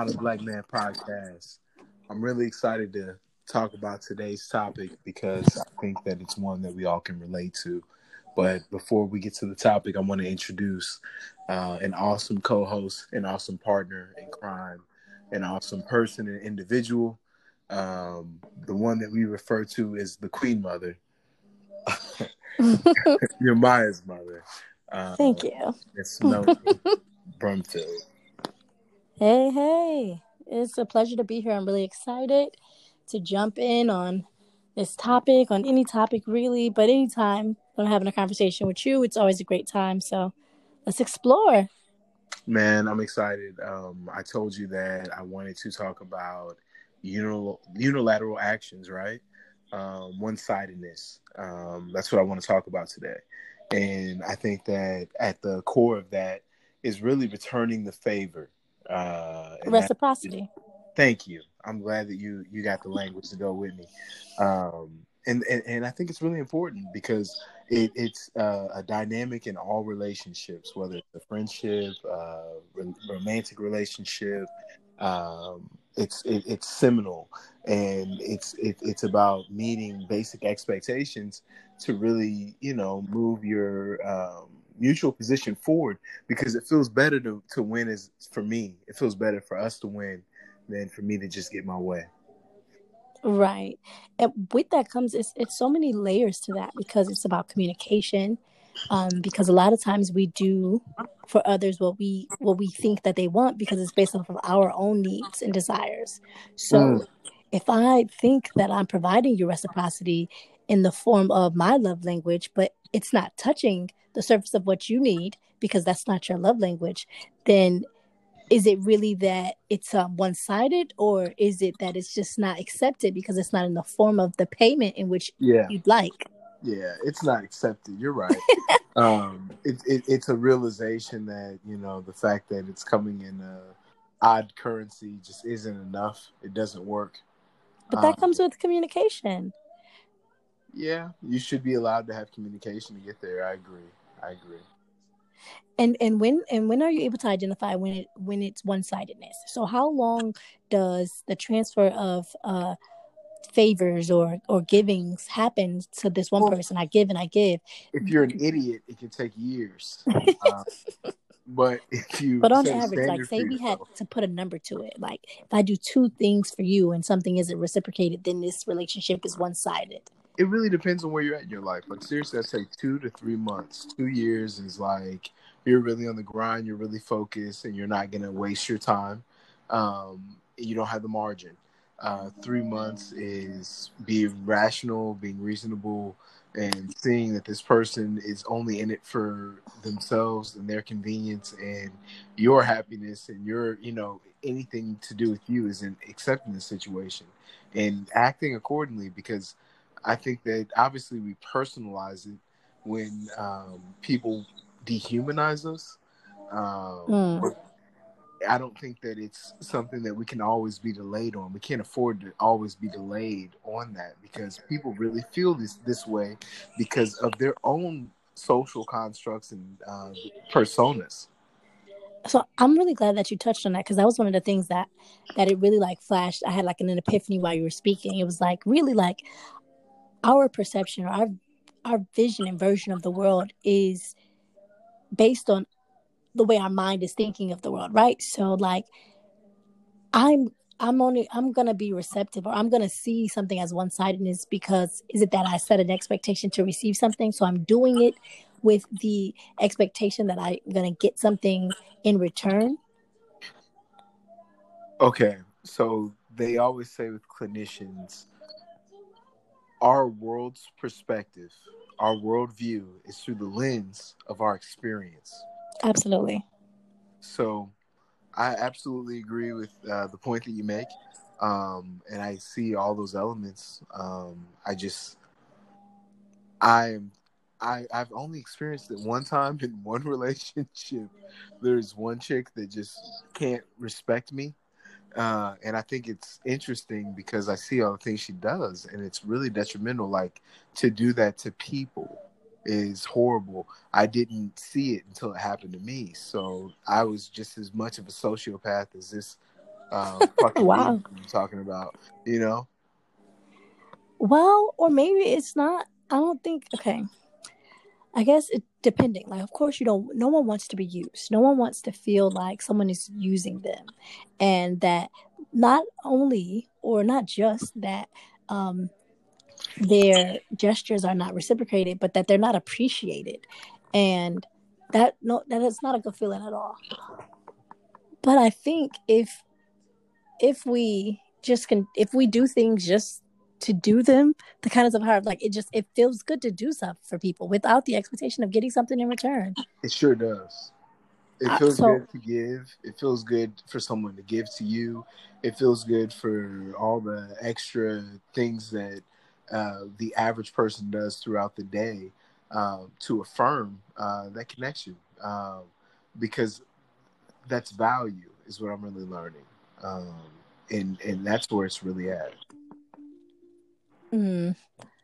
[0.00, 1.58] Modern Black Man Podcast.
[2.08, 6.74] I'm really excited to talk about today's topic because I think that it's one that
[6.74, 7.84] we all can relate to.
[8.34, 11.00] But before we get to the topic, I want to introduce
[11.50, 14.80] uh, an awesome co host, an awesome partner in crime,
[15.32, 17.18] an awesome person and individual.
[17.68, 20.96] Um, the one that we refer to as the Queen Mother.
[23.38, 24.44] You're Maya's mother.
[24.90, 25.74] Uh, Thank you.
[25.94, 26.46] It's no
[27.38, 28.09] Brumfield.
[29.20, 30.22] Hey, hey.
[30.46, 31.52] It's a pleasure to be here.
[31.52, 32.56] I'm really excited
[33.08, 34.24] to jump in on
[34.76, 39.18] this topic, on any topic really, but anytime I'm having a conversation with you, it's
[39.18, 40.00] always a great time.
[40.00, 40.32] So
[40.86, 41.68] let's explore.
[42.46, 43.60] Man, I'm excited.
[43.60, 46.56] Um, I told you that I wanted to talk about
[47.04, 49.20] unil- unilateral actions, right?
[49.70, 51.20] Um, one sidedness.
[51.36, 53.18] Um, that's what I want to talk about today.
[53.70, 56.40] And I think that at the core of that
[56.82, 58.48] is really returning the favor
[58.90, 60.50] uh, Reciprocity.
[60.54, 60.62] That,
[60.96, 61.42] thank you.
[61.64, 63.84] I'm glad that you you got the language to go with me.
[64.38, 64.90] Um,
[65.26, 69.56] and, and, and I think it's really important because it, it's uh, a dynamic in
[69.56, 74.46] all relationships, whether it's a friendship, uh, re- romantic relationship.
[74.98, 77.28] Um, it's it, it's seminal,
[77.66, 81.42] and it's it, it's about meeting basic expectations
[81.80, 87.42] to really you know move your um, mutual position forward because it feels better to,
[87.52, 88.74] to win is for me.
[88.86, 90.22] It feels better for us to win
[90.68, 92.04] than for me to just get my way.
[93.22, 93.78] Right.
[94.18, 98.38] And with that comes it's it's so many layers to that because it's about communication.
[98.88, 100.80] Um, because a lot of times we do
[101.26, 104.38] for others what we what we think that they want because it's based off of
[104.44, 106.20] our own needs and desires.
[106.56, 107.06] So mm.
[107.52, 110.30] if I think that I'm providing you reciprocity
[110.68, 114.88] in the form of my love language, but it's not touching the surface of what
[114.88, 117.06] you need because that's not your love language,
[117.44, 117.84] then
[118.50, 122.58] is it really that it's um, one sided or is it that it's just not
[122.58, 125.66] accepted because it's not in the form of the payment in which yeah.
[125.70, 126.28] you'd like?
[126.62, 127.98] Yeah, it's not accepted.
[127.98, 128.36] You're right.
[128.96, 133.40] um, it, it, it's a realization that, you know, the fact that it's coming in
[133.40, 133.60] a
[134.20, 136.30] odd currency just isn't enough.
[136.42, 137.18] It doesn't work.
[137.90, 139.52] But that um, comes with communication.
[140.72, 143.46] Yeah, you should be allowed to have communication to get there.
[143.46, 143.80] I agree.
[144.22, 144.58] I agree.
[145.78, 148.82] And and when and when are you able to identify when it when it's one
[148.82, 149.36] sidedness?
[149.46, 150.34] So how long
[150.68, 152.74] does the transfer of uh
[153.52, 156.76] favors or or givings happen to this one well, person?
[156.76, 157.60] I give and I give.
[157.92, 160.04] If you're an idiot, it can take years.
[160.42, 160.64] uh,
[161.46, 164.82] but if you but on average, like say we had to put a number to
[164.82, 168.68] it, like if I do two things for you and something isn't reciprocated, then this
[168.68, 170.02] relationship is one sided
[170.40, 171.84] it really depends on where you're at in your life.
[171.86, 173.84] Like seriously, I'd say two to three months.
[173.84, 175.28] Two years is like
[175.66, 179.22] you're really on the grind, you're really focused, and you're not gonna waste your time.
[179.68, 181.58] Um, you don't have the margin.
[181.98, 186.16] Uh, three months is being rational, being reasonable,
[186.54, 191.90] and seeing that this person is only in it for themselves and their convenience and
[192.36, 196.62] your happiness and your, you know, anything to do with you is in accepting the
[196.62, 197.26] situation
[197.74, 199.54] and acting accordingly because
[200.04, 202.38] I think that obviously we personalize it
[202.84, 204.46] when um, people
[204.86, 205.98] dehumanize us.
[206.50, 207.56] Um, mm.
[208.48, 211.52] I don't think that it's something that we can always be delayed on.
[211.52, 216.06] We can't afford to always be delayed on that because people really feel this this
[216.06, 216.38] way
[216.78, 220.12] because of their own social constructs and uh,
[220.50, 221.28] personas.
[222.26, 224.40] So I'm really glad that you touched on that because that was one of the
[224.40, 224.88] things that
[225.36, 226.42] that it really like flashed.
[226.46, 228.18] I had like an epiphany while you were speaking.
[228.18, 229.22] It was like really like
[230.24, 231.28] our perception or our
[231.84, 234.14] our vision and version of the world is
[235.14, 235.66] based on
[236.34, 238.20] the way our mind is thinking of the world right?
[238.22, 238.84] So like
[240.12, 245.04] i'm i'm only i'm gonna be receptive or i'm gonna see something as one-sidedness because
[245.08, 247.32] is it that i set an expectation to receive something?
[247.32, 248.14] So i'm doing it
[248.62, 251.70] with the expectation that i'm gonna get something
[252.04, 252.76] in return.
[255.00, 255.38] Okay.
[255.64, 258.26] So they always say with clinicians
[259.80, 261.50] our world's perspective,
[261.98, 265.44] our worldview is through the lens of our experience.
[265.82, 266.44] Absolutely.
[267.20, 267.70] So
[268.34, 270.88] I absolutely agree with uh, the point that you make.
[271.40, 273.82] Um, and I see all those elements.
[273.94, 275.16] Um, I just,
[276.60, 277.10] I'm,
[277.60, 281.08] I, I've only experienced it one time in one relationship.
[281.62, 282.98] There's one chick that just
[283.34, 284.54] can't respect me
[285.16, 289.04] uh, and I think it's interesting because I see all the things she does, and
[289.04, 290.08] it's really detrimental.
[290.08, 290.40] Like
[290.76, 292.18] to do that to people,
[292.64, 293.68] is horrible.
[293.92, 296.12] I didn't see it until it happened to me.
[296.14, 299.36] So I was just as much of a sociopath as this
[299.92, 301.02] uh, fucking Wow.
[301.04, 301.96] I'm talking about.
[302.24, 302.68] You know?
[304.18, 305.86] Well, or maybe it's not.
[306.10, 306.66] I don't think.
[306.74, 307.04] Okay,
[308.14, 309.24] I guess it depending.
[309.26, 310.16] Like, of course, you don't.
[310.16, 311.30] No one wants to be used.
[311.30, 313.86] No one wants to feel like someone is using them,
[314.40, 315.10] and that
[315.52, 318.08] not only or not just that
[318.48, 318.90] um,
[319.76, 323.46] their gestures are not reciprocated, but that they're not appreciated,
[323.94, 324.44] and
[324.92, 326.76] that no, that is not a good feeling at all.
[328.22, 329.44] But I think if
[330.40, 333.22] if we just can, if we do things just
[333.60, 336.72] to do them, the kind of hard, like it just it feels good to do
[336.72, 339.54] stuff for people without the expectation of getting something in return.
[339.82, 340.72] It sure does.
[341.40, 342.74] It Uh, feels so- good to give.
[342.82, 345.04] It feels good for someone to give to you.
[345.42, 348.04] It feels good for all the extra
[348.34, 349.02] things that
[349.50, 352.12] uh, the average person does throughout the day
[352.50, 354.96] um, to affirm uh, that connection.
[355.22, 355.62] Um,
[356.18, 356.60] because
[357.48, 359.42] that's value, is what I'm really learning.
[359.82, 360.14] Um,
[360.70, 362.34] and, and that's where it's really at.
[364.12, 364.56] Mm.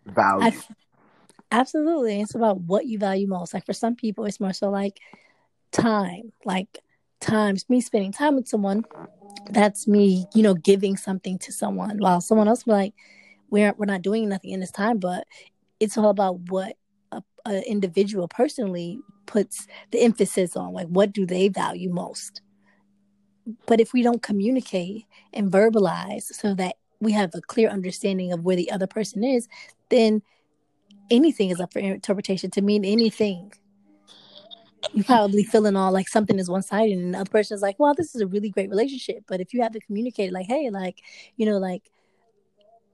[0.06, 0.46] Value.
[0.46, 0.52] I
[1.50, 2.20] absolutely.
[2.20, 3.54] It's about what you value most.
[3.54, 5.00] Like for some people, it's more so like
[5.72, 6.78] time, like
[7.20, 8.84] times me spending time with someone.
[9.50, 11.98] That's me, you know, giving something to someone.
[11.98, 12.94] While someone else be like,
[13.50, 15.26] we're we're not doing nothing in this time, but
[15.78, 16.76] it's all about what
[17.12, 20.72] a, a individual personally puts the emphasis on.
[20.72, 22.42] Like, what do they value most?
[23.66, 28.44] But if we don't communicate and verbalize so that we have a clear understanding of
[28.44, 29.48] where the other person is,
[29.88, 30.22] then
[31.10, 33.52] anything is up for interpretation to mean anything.
[34.92, 37.78] You probably feeling all like something is one sided, and the other person is like,
[37.78, 40.70] "Well, this is a really great relationship." But if you have to communicate, like, "Hey,
[40.70, 41.02] like,
[41.36, 41.90] you know, like,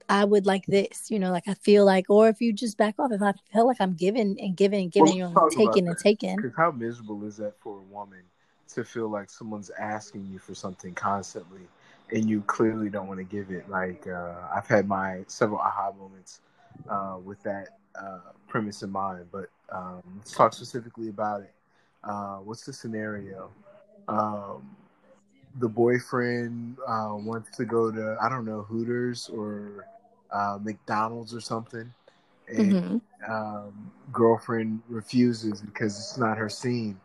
[0.08, 2.94] I would like this," you know, like I feel like, or if you just back
[2.98, 5.86] off, if I feel like I'm giving and giving and giving, Well, you know, taking
[5.86, 6.36] and taking.
[6.36, 8.22] Because how miserable is that for a woman
[8.68, 11.68] to feel like someone's asking you for something constantly
[12.12, 13.68] and you clearly don't want to give it?
[13.68, 16.40] Like, uh, I've had my several aha moments
[16.88, 17.68] uh, with that
[17.98, 21.52] uh, premise in mind, but um, let's talk specifically about it.
[22.04, 23.50] Uh, what's the scenario?
[24.08, 24.76] Um,
[25.58, 29.86] the boyfriend uh, wants to go to, I don't know, Hooters or
[30.32, 31.92] uh, McDonald's or something.
[32.48, 32.96] And hmm
[33.28, 37.00] um, girlfriend refuses because it's not her scene.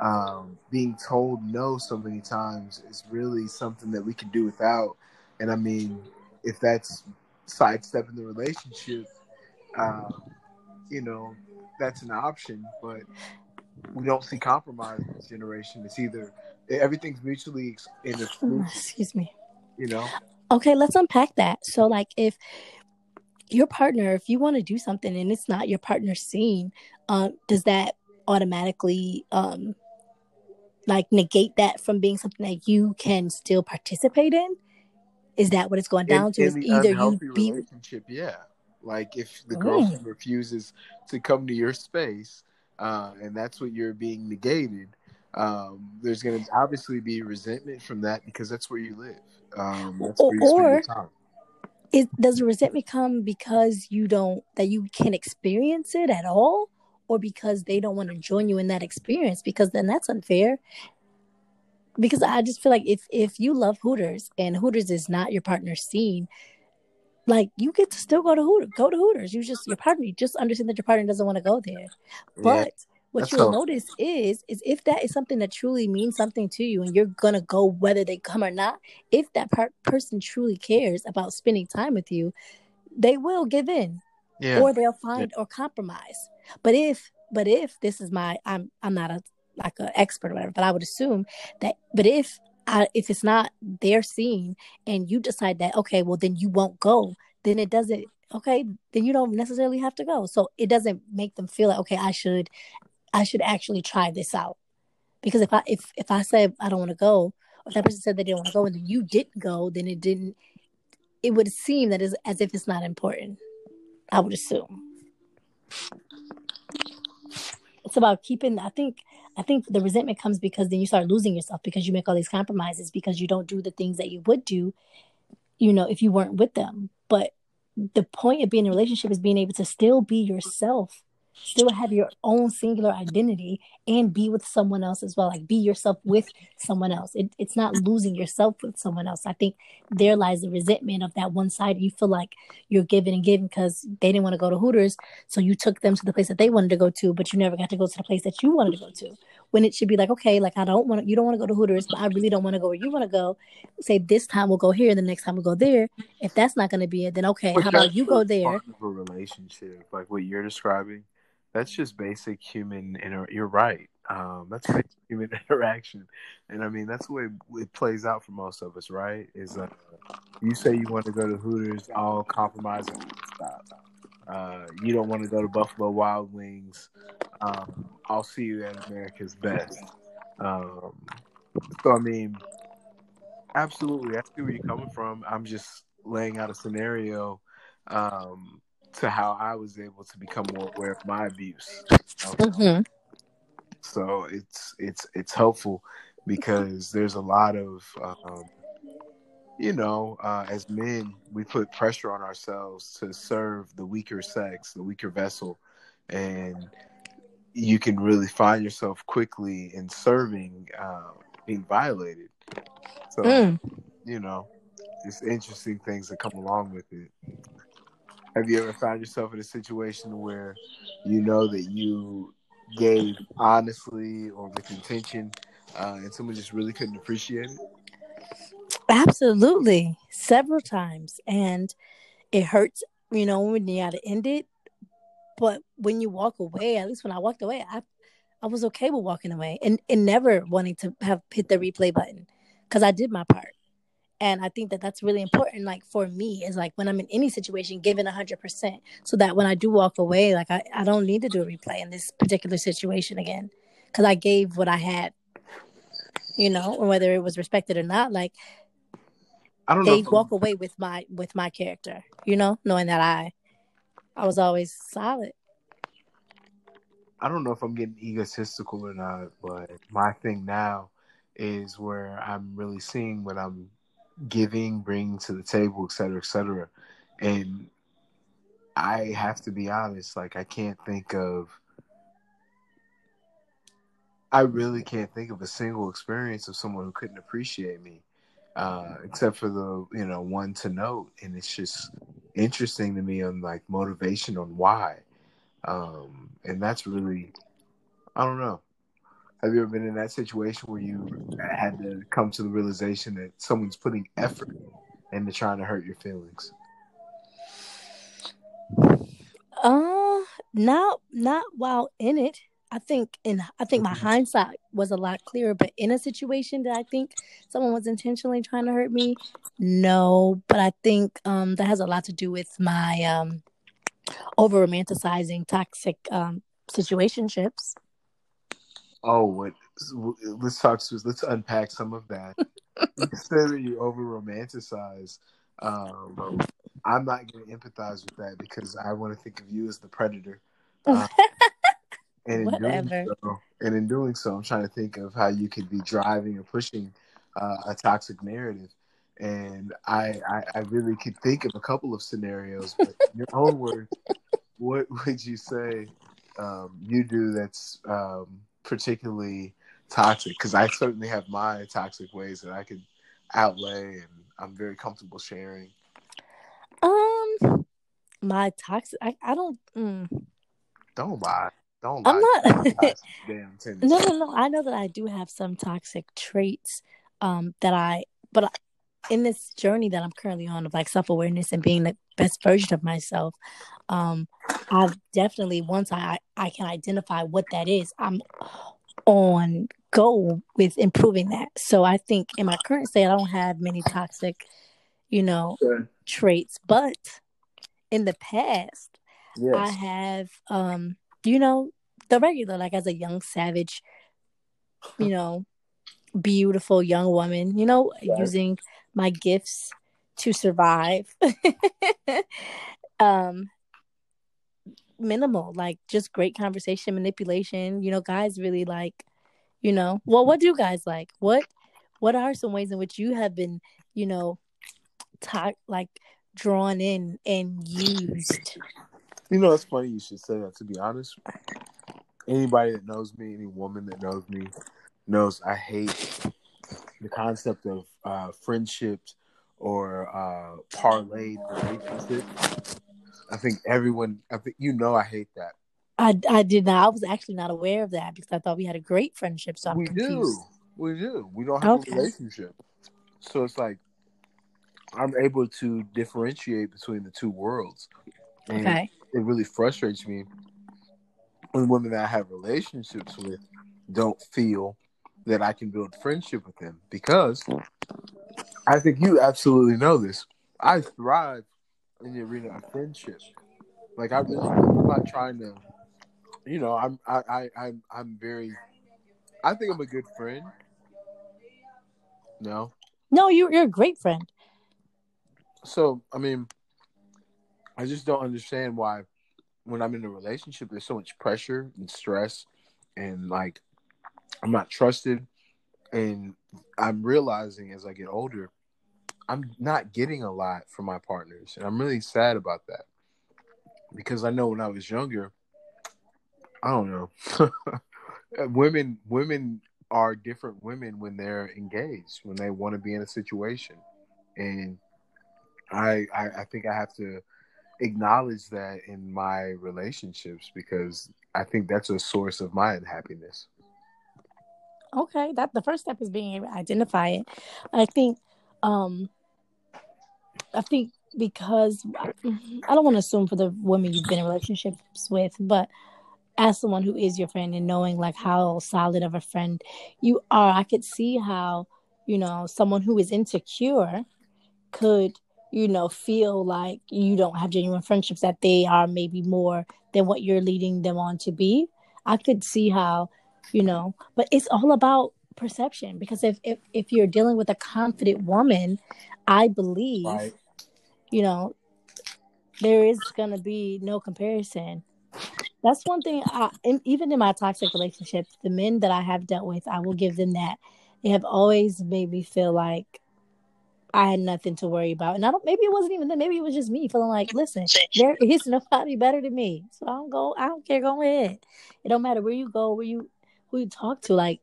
[0.00, 4.96] Um, being told no so many times is really something that we can do without.
[5.40, 6.00] And I mean,
[6.44, 7.02] if that's
[7.46, 9.06] sidestepping the relationship,
[9.76, 10.08] uh,
[10.88, 11.34] you know,
[11.80, 12.64] that's an option.
[12.80, 13.00] But
[13.94, 15.82] we don't see compromise in this generation.
[15.84, 16.32] It's either
[16.70, 18.30] everything's mutually exclusive,
[18.66, 19.32] Excuse me.
[19.76, 20.06] you know.
[20.50, 21.64] Okay, let's unpack that.
[21.64, 22.38] So, like, if
[23.50, 26.72] your partner, if you want to do something and it's not your partner's scene,
[27.08, 27.96] um, does that
[28.26, 29.74] automatically, um,
[30.88, 34.56] like, negate that from being something that you can still participate in?
[35.36, 36.42] Is that what it's going down in, to?
[36.42, 38.34] Is the either you be relationship, yeah.
[38.82, 40.04] Like if the Mm.
[40.04, 40.72] refuses
[41.08, 42.42] to come to your space,
[42.78, 44.88] uh, and that's what you're being negated,
[45.34, 49.20] um, there's going to obviously be resentment from that because that's where you live.
[49.56, 51.08] Um, or, you spend your or time.
[51.92, 56.70] is, does the resentment come because you don't that you can't experience it at all,
[57.08, 59.42] or because they don't want to join you in that experience?
[59.42, 60.58] Because then that's unfair.
[61.98, 65.42] Because I just feel like if if you love Hooters and Hooters is not your
[65.42, 66.28] partner's scene,
[67.26, 68.70] like you get to still go to Hooters.
[68.76, 69.34] Go to Hooters.
[69.34, 70.04] You just your partner.
[70.04, 71.90] You just understand that your partner doesn't want to go there.
[72.36, 72.72] Yeah, But
[73.12, 73.50] what that's you'll how.
[73.50, 77.06] notice is is if that is something that truly means something to you and you're
[77.06, 78.78] gonna go whether they come or not,
[79.10, 82.32] if that part person truly cares about spending time with you,
[82.96, 84.00] they will give in
[84.40, 86.28] Yeah, or they'll yeah, find or compromise.
[86.62, 89.20] But if but if this is my I'm I'm not a
[89.56, 91.26] like an expert or whatever, but I would assume
[91.60, 96.16] that but if I, if it's not their scene and you decide that okay, well
[96.16, 97.14] then you won't go,
[97.44, 98.04] then it doesn't
[98.34, 100.26] okay, then you don't necessarily have to go.
[100.26, 102.50] So it doesn't make them feel like okay, I should
[103.12, 104.56] I should actually try this out.
[105.22, 107.84] Because if I if if I said I don't want to go, or if that
[107.84, 110.36] person said they didn't want to go and then you didn't go, then it didn't
[111.22, 113.38] it would seem that is as if it's not important.
[114.10, 114.84] I would assume.
[117.84, 118.98] It's about keeping I think
[119.36, 122.14] I think the resentment comes because then you start losing yourself because you make all
[122.14, 124.74] these compromises because you don't do the things that you would do,
[125.58, 126.90] you know, if you weren't with them.
[127.08, 127.30] But
[127.94, 131.02] the point of being in a relationship is being able to still be yourself
[131.42, 135.28] still have your own singular identity and be with someone else as well.
[135.28, 137.12] Like be yourself with someone else.
[137.14, 139.26] It, it's not losing yourself with someone else.
[139.26, 139.56] I think
[139.90, 141.80] there lies the resentment of that one side.
[141.80, 142.34] You feel like
[142.68, 145.80] you're giving and giving because they didn't want to go to Hooters, so you took
[145.80, 147.76] them to the place that they wanted to go to, but you never got to
[147.76, 149.16] go to the place that you wanted to go to.
[149.50, 151.38] When it should be like, okay, like I don't want to, you don't want to
[151.38, 153.38] go to Hooters, but I really don't want to go where you want to go.
[153.80, 155.88] Say this time we'll go here, the next time we'll go there.
[156.20, 158.44] If that's not going to be it, then okay, how about you go there?
[158.44, 161.04] Part of a relationship, like what you're describing
[161.58, 163.90] that's just basic human inter- you're right.
[164.08, 166.06] Um, that's basic human interaction.
[166.48, 167.24] And i mean that's the way
[167.54, 169.28] it plays out for most of us right?
[169.34, 169.66] Is uh,
[170.40, 173.02] you say you want to go to hooters all compromising
[174.28, 176.90] uh, you don't want to go to buffalo wild wings
[177.40, 179.82] um, i'll see you at america's best.
[180.38, 180.92] Um,
[181.82, 182.36] so i mean
[183.54, 185.24] absolutely i see where you're coming from.
[185.28, 187.40] I'm just laying out a scenario
[187.88, 188.60] um,
[188.94, 191.84] to how I was able to become more aware of my abuse.
[191.90, 192.82] Mm-hmm.
[193.80, 195.82] So it's it's it's helpful
[196.26, 198.44] because there's a lot of um,
[199.58, 204.72] you know, uh, as men, we put pressure on ourselves to serve the weaker sex,
[204.72, 205.58] the weaker vessel,
[206.10, 206.68] and
[207.54, 211.10] you can really find yourself quickly in serving uh,
[211.44, 212.28] being violated.
[213.10, 213.58] So, mm.
[214.04, 214.46] you know,
[215.04, 217.10] it's interesting things that come along with it.
[218.38, 220.54] Have you ever found yourself in a situation where
[221.04, 222.32] you know that you
[222.76, 225.32] gave honestly or with intention,
[225.76, 227.58] uh, and someone just really couldn't appreciate it?
[228.88, 231.74] Absolutely, several times, and
[232.30, 232.84] it hurts.
[233.10, 234.46] You know when you got to end it,
[235.36, 237.82] but when you walk away, at least when I walked away, I
[238.40, 241.92] I was okay with walking away and and never wanting to have hit the replay
[241.92, 242.28] button
[242.68, 243.57] because I did my part
[244.20, 247.06] and i think that that's really important like for me is like when i'm in
[247.10, 251.06] any situation giving 100% so that when i do walk away like i, I don't
[251.06, 253.50] need to do a replay in this particular situation again
[253.86, 255.12] because i gave what i had
[256.36, 258.32] you know whether it was respected or not like
[259.66, 263.32] i don't they walk away with my with my character you know knowing that i
[264.16, 265.32] i was always solid.
[267.20, 270.90] I don't know if i'm getting egotistical or not but my thing now
[271.34, 273.68] is where i'm really seeing what i'm
[274.28, 276.68] giving, bringing to the table, et cetera, et cetera.
[277.20, 277.68] And
[278.76, 281.48] I have to be honest, like I can't think of
[284.30, 288.02] I really can't think of a single experience of someone who couldn't appreciate me.
[288.56, 291.92] Uh, except for the you know one to note and it's just
[292.34, 294.96] interesting to me on like motivation on why
[295.66, 297.32] um and that's really
[298.16, 298.60] i don't know
[299.42, 303.14] have you ever been in that situation where you had to come to the realization
[303.14, 304.56] that someone's putting effort
[305.12, 306.52] into trying to hurt your feelings?
[309.62, 310.20] Uh,
[310.54, 312.40] not not while in it.
[312.70, 314.06] I think in I think my mm-hmm.
[314.06, 317.14] hindsight was a lot clearer, but in a situation that I think
[317.48, 319.14] someone was intentionally trying to hurt me,
[319.58, 320.42] no.
[320.48, 323.42] But I think um, that has a lot to do with my um,
[324.36, 327.74] over romanticizing toxic um, situationships.
[329.02, 329.52] Oh, what?
[330.24, 330.80] Let's talk.
[331.04, 332.36] Let's unpack some of that.
[333.00, 335.18] Of you over romanticize,
[335.62, 336.40] um,
[336.84, 339.78] I'm not going to empathize with that because I want to think of you as
[339.78, 340.40] the predator.
[340.86, 341.06] Uh,
[342.26, 342.88] and in Whatever.
[342.88, 345.80] doing so, and in doing so, I'm trying to think of how you could be
[345.80, 346.92] driving or pushing
[347.40, 348.70] uh, a toxic narrative.
[349.20, 353.26] And I, I, I really could think of a couple of scenarios, but in your
[353.32, 353.90] own words,
[354.58, 355.86] what would you say
[356.38, 359.54] um, you do that's um, particularly
[359.88, 362.84] toxic because I certainly have my toxic ways that I can
[363.34, 364.08] outlay and
[364.38, 365.70] I'm very comfortable sharing.
[366.82, 367.64] Um,
[368.20, 369.58] my toxic, I, I don't.
[369.76, 370.26] Mm.
[370.94, 371.50] Don't lie.
[371.82, 372.10] Don't lie.
[372.10, 372.96] I'm not.
[373.82, 374.34] no, no, no.
[374.36, 376.82] I know that I do have some toxic traits.
[377.20, 378.48] Um, that I, but I,
[379.10, 382.42] in this journey that I'm currently on of like self awareness and being the best
[382.42, 383.34] version of myself,
[383.88, 384.28] um,
[384.70, 388.20] I've definitely once I I can identify what that is, I'm
[389.06, 391.48] on go with improving that.
[391.56, 394.46] So I think in my current state, I don't have many toxic,
[395.08, 395.88] you know, sure.
[396.06, 397.20] traits, but
[397.90, 398.98] in the past,
[399.36, 399.54] yes.
[399.56, 401.70] I have, um, you know,
[402.08, 403.82] the regular, like as a young savage,
[404.98, 405.44] you know,
[406.20, 408.58] beautiful young woman, you know, using
[408.94, 409.70] my gifts
[410.18, 411.14] to survive.
[413.00, 413.50] um,
[414.98, 417.82] minimal, like just great conversation, manipulation.
[417.82, 419.04] You know, guys really like,
[419.60, 421.10] you know, well, what do guys like?
[421.18, 421.44] What
[422.00, 423.60] what are some ways in which you have been,
[423.94, 424.38] you know,
[425.20, 425.88] talk like
[426.34, 428.58] drawn in and used?
[429.30, 430.56] You know, it's funny you should say that.
[430.56, 431.18] To be honest,
[432.26, 434.46] anybody that knows me, any woman that knows me,
[435.06, 436.20] knows I hate
[437.00, 439.14] the concept of uh, friendships
[439.58, 442.77] or uh, parlayed relationships.
[443.30, 445.52] I think everyone, I think you know, I hate that.
[445.98, 446.86] I, I did not.
[446.86, 449.58] I was actually not aware of that because I thought we had a great friendship.
[449.58, 450.06] So I'm we confused.
[450.06, 450.42] do,
[450.76, 451.28] we do.
[451.34, 451.90] We don't have Okay.
[451.90, 452.54] a relationship,
[453.20, 453.78] so it's like
[454.94, 457.88] I'm able to differentiate between the two worlds.
[458.48, 458.90] And Okay.
[459.12, 460.24] it really frustrates me
[461.52, 463.40] when women that I have relationships with
[463.90, 464.76] don't feel
[465.26, 467.44] that I can build friendship with them because
[468.66, 470.26] I think you absolutely know this.
[470.60, 471.44] I thrive
[472.04, 473.20] in the arena of friendship.
[473.96, 475.54] Like I really, I'm not trying to,
[476.46, 478.52] you know, I'm I, I I'm I'm very,
[479.42, 480.44] I think I'm a good friend.
[482.40, 482.72] No,
[483.10, 484.22] No, you're you're a great friend.
[485.64, 486.46] so I mean,
[487.76, 489.02] I just don't understand why
[489.64, 492.46] when I'm in a relationship there's so much pressure and stress
[492.96, 493.60] and like
[494.42, 495.26] I'm not trusted
[495.92, 496.34] and
[496.78, 498.50] I'm realizing as I get older
[499.28, 502.84] I'm not getting a lot from my partners and I'm really sad about that
[503.94, 505.32] because I know when I was younger
[506.62, 507.10] I don't know
[508.48, 513.06] women women are different women when they're engaged when they want to be in a
[513.06, 513.76] situation
[514.36, 514.78] and
[515.70, 517.20] I, I I think I have to
[517.80, 523.46] acknowledge that in my relationships because I think that's a source of my unhappiness.
[524.96, 527.28] Okay, that the first step is being able to identify it.
[527.72, 528.18] I think,
[528.62, 529.10] um,
[530.54, 535.08] I think because I don't want to assume for the women you've been in relationships
[535.10, 535.68] with, but
[536.36, 539.60] as someone who is your friend and knowing like how solid of a friend
[540.00, 541.66] you are, I could see how
[542.06, 544.04] you know someone who is insecure
[544.72, 545.18] could
[545.52, 550.06] you know feel like you don't have genuine friendships that they are maybe more than
[550.06, 551.66] what you're leading them on to be.
[552.06, 553.10] I could see how
[553.52, 557.54] you know but it's all about perception because if if, if you're dealing with a
[557.54, 558.78] confident woman
[559.26, 560.34] i believe Right.
[561.10, 561.54] you know
[562.60, 564.82] there is going to be no comparison.
[565.62, 566.50] That's one thing I,
[566.84, 570.16] even in my toxic relationships the men that i have dealt with i will give
[570.16, 570.56] them that.
[571.02, 573.00] They have always made me feel like
[573.94, 575.16] i had nothing to worry about.
[575.16, 576.18] And i don't maybe it wasn't even them.
[576.18, 579.64] Maybe it was just me feeling like listen there is nobody better than me.
[579.70, 580.80] So i don't go i don't care.
[580.80, 581.38] Go ahead.
[581.84, 583.10] It don't matter where you go where you
[583.50, 584.14] who you talk to.
[584.14, 584.40] Like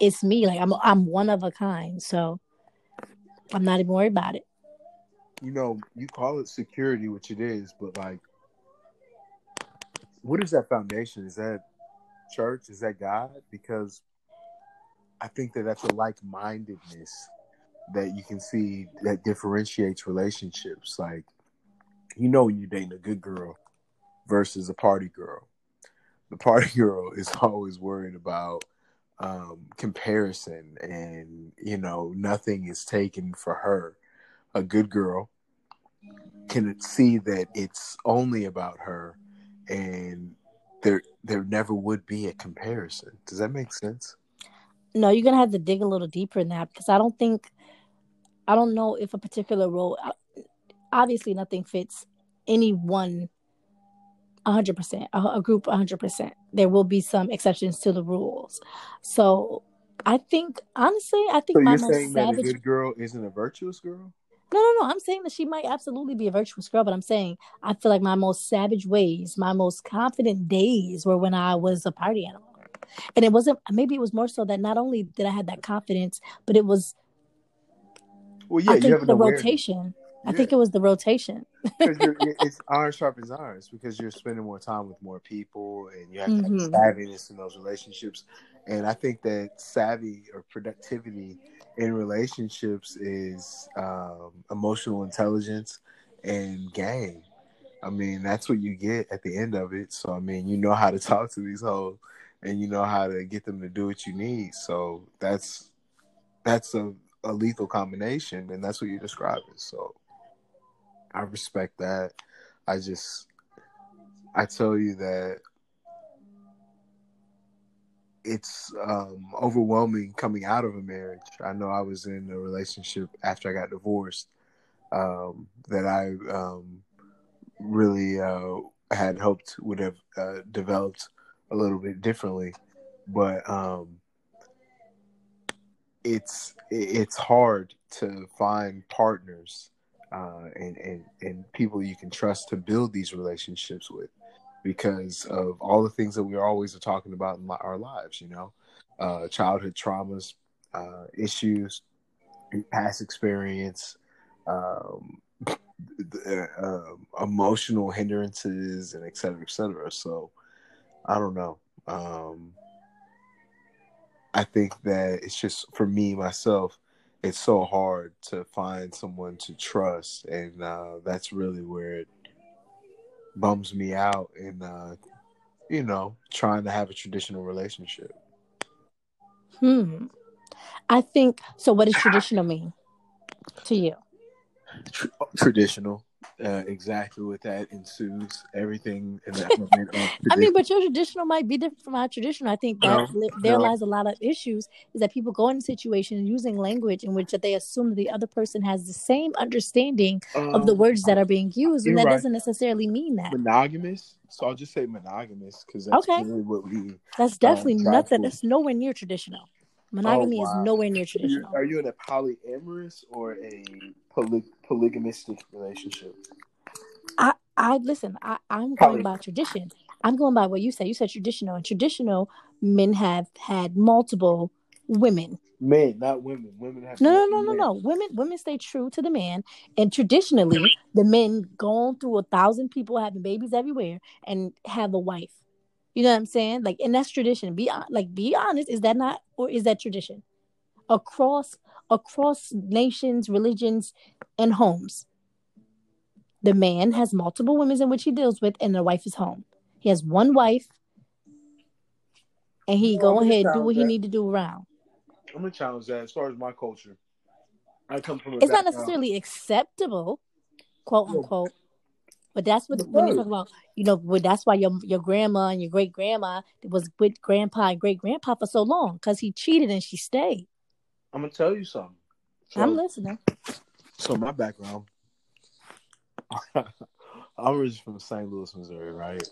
[0.00, 2.38] it's me like i'm i'm one of a kind so
[3.52, 4.44] i'm not even worried about it
[5.42, 8.20] You know, you call it security, which it is, but like,
[10.22, 11.26] what is that foundation?
[11.26, 11.60] Is that
[12.34, 12.70] church?
[12.70, 13.30] Is that God?
[13.50, 14.00] Because
[15.20, 17.12] I think that that's a like mindedness
[17.92, 20.98] that you can see that differentiates relationships.
[20.98, 21.24] Like,
[22.16, 23.58] you know, when you're dating a good girl
[24.26, 25.48] versus a party girl,
[26.30, 28.64] the party girl is always worried about
[29.18, 33.96] um, comparison and, you know, nothing is taken for her.
[34.54, 35.30] A good girl
[36.48, 39.18] can see that it's only about her
[39.68, 40.34] and
[40.82, 43.10] there there never would be a comparison.
[43.26, 44.16] Does that make sense?
[44.94, 47.50] no you're gonna have to dig a little deeper in that because i don't think
[48.48, 49.98] i don't know if a particular role
[50.92, 52.06] obviously nothing fits
[52.46, 53.28] any one
[54.46, 58.60] 100% a, a group 100% there will be some exceptions to the rules
[59.00, 59.62] so
[60.06, 63.24] i think honestly i think So my most saying that a savage good girl isn't
[63.24, 64.12] a virtuous girl?
[64.52, 64.88] No, no, no.
[64.88, 67.90] I'm saying that she might absolutely be a virtuous girl, but I'm saying I feel
[67.90, 72.24] like my most savage ways, my most confident days were when I was a party
[72.24, 72.54] animal.
[73.16, 75.62] And it wasn't, maybe it was more so that not only did I have that
[75.62, 76.94] confidence, but it was,
[78.48, 79.40] Well, yeah, I you think the awareness.
[79.40, 79.94] rotation.
[80.26, 80.36] I Yeah.
[80.38, 81.46] think it was the rotation.
[81.80, 86.30] it's iron sharpens irons because you're spending more time with more people and you have
[86.30, 86.60] to Mhm.
[86.60, 88.24] have savviness in those relationships.
[88.66, 91.38] And I think that savvy or productivity
[91.76, 95.80] in relationships is um, emotional intelligence
[96.22, 97.22] and game.
[97.82, 99.92] I mean, that's what you get at the end of it.
[99.92, 101.98] So, I mean, you know how to talk to these hoes
[102.42, 104.54] and you know how to get them to do what you need.
[104.54, 105.70] So that's
[106.44, 106.92] that's a,
[107.24, 109.44] a lethal combination, and that's what you're describing.
[109.56, 109.94] So
[111.14, 112.12] I respect that.
[112.66, 113.28] I just
[114.34, 115.38] I tell you that
[118.24, 121.20] it's um, overwhelming coming out of a marriage.
[121.44, 124.28] I know I was in a relationship after I got divorced
[124.92, 126.82] um, that I um,
[127.60, 131.08] really uh, had hoped would have uh, developed
[131.50, 132.54] a little bit differently,
[133.06, 133.98] but um,
[136.02, 139.70] it's it's hard to find partners
[140.14, 144.10] uh, and, and and people you can trust to build these relationships with.
[144.62, 148.20] because of all the things that we always are talking about in our lives.
[148.22, 148.52] You know,
[149.00, 150.34] uh, childhood traumas,
[150.74, 151.82] uh, issues,
[152.72, 153.96] past experience,
[154.46, 155.20] um,
[156.26, 156.78] uh,
[157.22, 159.90] emotional hindrances, and et cetera, et cetera.
[159.92, 160.30] So,
[161.06, 161.58] I don't know.
[161.88, 162.52] Um,
[164.34, 166.78] I think that it's just for me myself,
[167.24, 172.08] it's so hard to find someone to trust, and uh, that's really where it
[173.36, 174.30] bums me out.
[174.38, 174.96] And uh,
[175.70, 178.14] you know, trying to have a traditional relationship.
[179.58, 180.06] Hmm.
[180.90, 181.72] I think so.
[181.72, 182.74] What does traditional mean
[183.64, 183.94] to you?
[185.36, 186.04] Traditional
[186.42, 188.44] uh, exactly what that ensues.
[188.54, 189.90] Everything in that moment.
[190.30, 192.52] I mean, but your traditional might be different from our traditional.
[192.52, 193.58] I think that no, there no.
[193.58, 194.68] lies a lot of issues.
[194.94, 198.26] Is that people go into situations using language in which that they assume the other
[198.26, 201.98] person has the same understanding um, of the um, words that are being used, and
[201.98, 202.12] that right.
[202.12, 204.16] doesn't necessarily mean that monogamous.
[204.28, 206.24] So I'll just say monogamous because that's okay.
[206.24, 206.94] really what we.
[207.16, 208.22] That's um, definitely um, nothing.
[208.22, 209.48] That's nowhere near traditional.
[209.94, 210.60] Monogamy oh, wow.
[210.60, 211.54] is nowhere near traditional.
[211.54, 213.64] Are you in a polyamorous or a
[214.10, 216.16] poly- polygamistic relationship?
[217.16, 218.18] I, I listen.
[218.20, 219.70] I, I'm going by tradition.
[220.02, 220.88] I'm going by what you said.
[220.88, 222.28] You said traditional, and traditional
[222.60, 224.50] men have had multiple
[224.88, 225.38] women.
[225.60, 226.54] Men, not women.
[226.58, 227.72] Women have no, no, no, no, no.
[227.74, 229.44] Women, women stay true to the man,
[229.78, 234.98] and traditionally, the men going through a thousand people having babies everywhere and have a
[234.98, 235.30] wife.
[235.94, 236.64] You know what I'm saying?
[236.64, 237.54] Like, and that's tradition.
[237.54, 238.68] Be like, be honest.
[238.68, 240.22] Is that not, or is that tradition?
[240.88, 241.56] Across
[241.90, 243.92] across nations, religions,
[244.38, 245.06] and homes.
[246.42, 249.44] The man has multiple women in which he deals with, and the wife is home.
[249.78, 250.66] He has one wife,
[252.68, 253.80] and he well, go ahead do what that.
[253.80, 254.66] he need to do around.
[255.34, 256.02] I'm gonna challenge that.
[256.02, 256.96] As far as my culture,
[257.88, 258.34] I come from.
[258.34, 260.20] it's not necessarily acceptable,
[260.84, 261.52] quote unquote.
[262.34, 265.62] But that's what when you talk about, you know, that's why your your grandma and
[265.62, 269.70] your great grandma was with grandpa and great grandpa for so long because he cheated
[269.70, 270.48] and she stayed.
[271.12, 271.94] I'm gonna tell you something.
[272.48, 273.18] So, I'm listening.
[273.98, 274.84] So my background,
[276.54, 276.64] I'm
[277.38, 278.28] originally from St.
[278.28, 279.22] Louis, Missouri, right?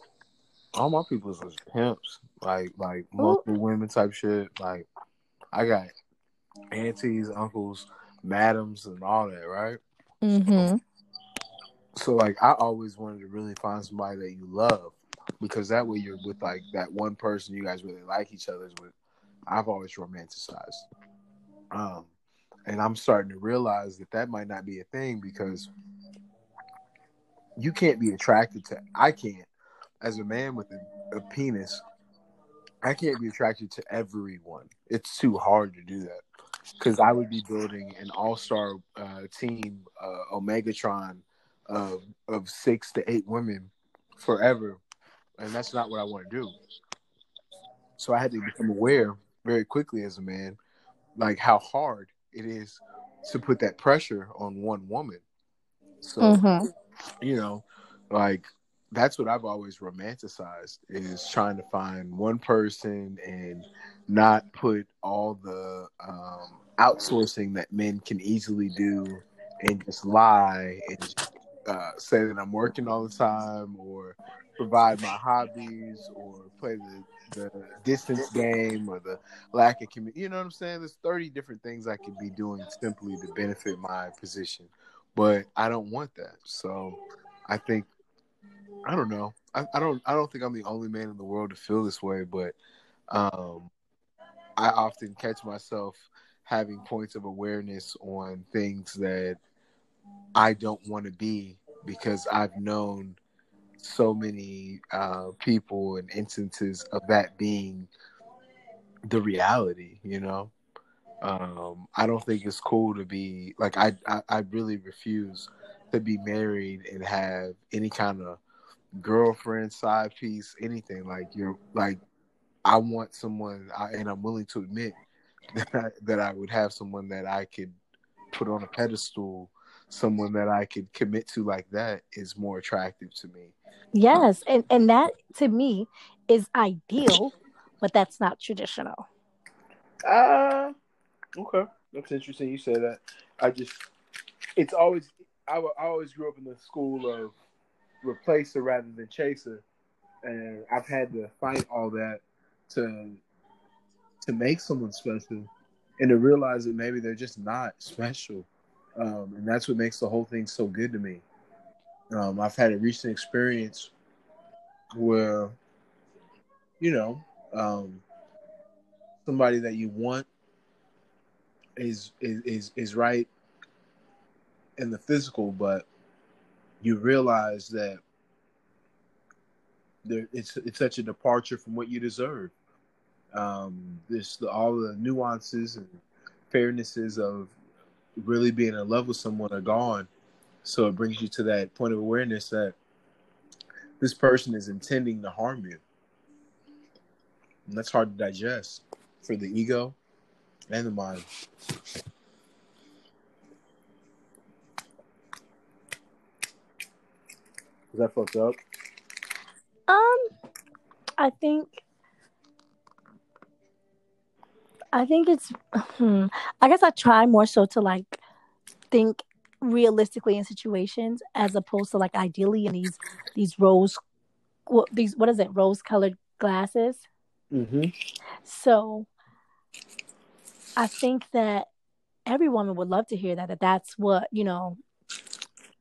[0.75, 3.59] All my people was pimps, like like multiple Ooh.
[3.59, 4.49] women type shit.
[4.61, 4.87] Like
[5.53, 5.88] I got
[6.71, 7.88] aunties, uncles,
[8.23, 9.79] madams, and all that, right?
[10.23, 10.77] Mm-hmm.
[11.96, 14.92] So like I always wanted to really find somebody that you love
[15.40, 18.72] because that way you're with like that one person you guys really like each other's
[18.81, 18.92] with.
[19.46, 20.70] I've always romanticized.
[21.70, 22.07] Um,
[22.66, 25.68] and I'm starting to realize that that might not be a thing because
[27.57, 28.81] you can't be attracted to.
[28.94, 29.46] I can't,
[30.00, 31.81] as a man with a, a penis,
[32.83, 34.68] I can't be attracted to everyone.
[34.88, 36.20] It's too hard to do that
[36.74, 41.18] because I would be building an all-star uh, team, uh, Omegatron,
[41.66, 43.70] of of six to eight women
[44.16, 44.79] forever,
[45.38, 46.48] and that's not what I want to do.
[47.96, 50.57] So I had to become aware very quickly as a man,
[51.16, 52.79] like how hard it is
[53.31, 55.20] to put that pressure on one woman.
[56.01, 56.66] So, mm-hmm.
[57.20, 57.64] you know,
[58.11, 58.44] like
[58.92, 63.64] that's what I've always romanticized is trying to find one person and
[64.09, 69.18] not put all the um, outsourcing that men can easily do
[69.62, 71.14] and just lie and
[71.66, 74.16] uh, say that I'm working all the time or
[74.57, 77.03] provide my hobbies or play the
[77.35, 77.51] the
[77.83, 79.18] distance game or the
[79.53, 80.20] lack of community.
[80.20, 80.81] You know what I'm saying?
[80.81, 84.66] There's 30 different things I could be doing simply to benefit my position,
[85.14, 86.37] but I don't want that.
[86.44, 86.98] So
[87.48, 87.87] I think
[88.85, 89.33] I don't know.
[89.55, 90.03] I, I don't.
[90.05, 92.55] I don't think I'm the only man in the world to feel this way, but
[93.09, 93.70] um,
[94.57, 95.96] I often catch myself
[96.44, 99.38] having points of awareness on things that
[100.35, 103.17] I don't want to be because I've known
[103.79, 107.88] so many uh, people and instances of that being
[109.09, 110.51] the reality, you know.
[111.23, 115.49] Um, I don't think it's cool to be like I, I, I really refuse
[115.93, 118.38] to be married and have any kind of
[119.01, 121.99] girlfriend, side piece, anything like you're like
[122.65, 124.95] I want someone I, and I'm willing to admit
[125.55, 127.73] that I, that I would have someone that I could
[128.33, 129.51] put on a pedestal,
[129.92, 133.52] someone that I could commit to like that is more attractive to me
[133.92, 135.87] Yes, and and that to me
[136.26, 137.33] is ideal,
[137.81, 139.09] but that's not traditional.
[140.09, 140.72] Uh
[141.38, 142.48] okay, that's interesting.
[142.48, 142.98] You say that.
[143.38, 143.72] I just,
[144.57, 145.11] it's always
[145.46, 147.33] I, I always grew up in the school of
[148.05, 149.62] replacer rather than chaser,
[150.24, 152.20] and I've had to fight all that
[152.70, 153.12] to
[154.22, 155.44] to make someone special,
[156.00, 158.46] and to realize that maybe they're just not special,
[158.96, 161.20] um, and that's what makes the whole thing so good to me.
[162.11, 163.90] Um, I've had a recent experience
[164.94, 165.48] where
[166.81, 167.22] you know
[167.55, 168.00] um,
[169.24, 170.26] somebody that you want
[171.76, 173.26] is is is, is right
[174.78, 175.87] in the physical, but
[176.83, 177.98] you realize that
[180.05, 182.50] there it's it's such a departure from what you deserve.
[183.35, 185.88] Um, this the, all the nuances and
[186.52, 187.48] fairnesses of
[188.16, 190.09] really being in love with someone are gone.
[190.62, 192.75] So it brings you to that point of awareness that
[194.01, 195.79] this person is intending to harm you.
[197.66, 198.83] And that's hard to digest
[199.22, 199.94] for the ego
[200.70, 201.25] and the mind.
[207.92, 208.55] Is that fucked up?
[209.87, 210.18] Um,
[211.18, 211.68] I think,
[214.92, 215.52] I think it's.
[215.74, 216.26] Hmm,
[216.61, 218.18] I guess I try more so to like
[218.90, 219.22] think
[219.61, 222.98] realistically in situations as opposed to like ideally in these
[223.35, 223.98] these rose,
[224.66, 226.96] what these what is it rose colored glasses.
[227.52, 227.85] Mm-hmm.
[228.44, 229.07] So,
[230.76, 231.68] I think that
[232.26, 234.76] every woman would love to hear that that that's what you know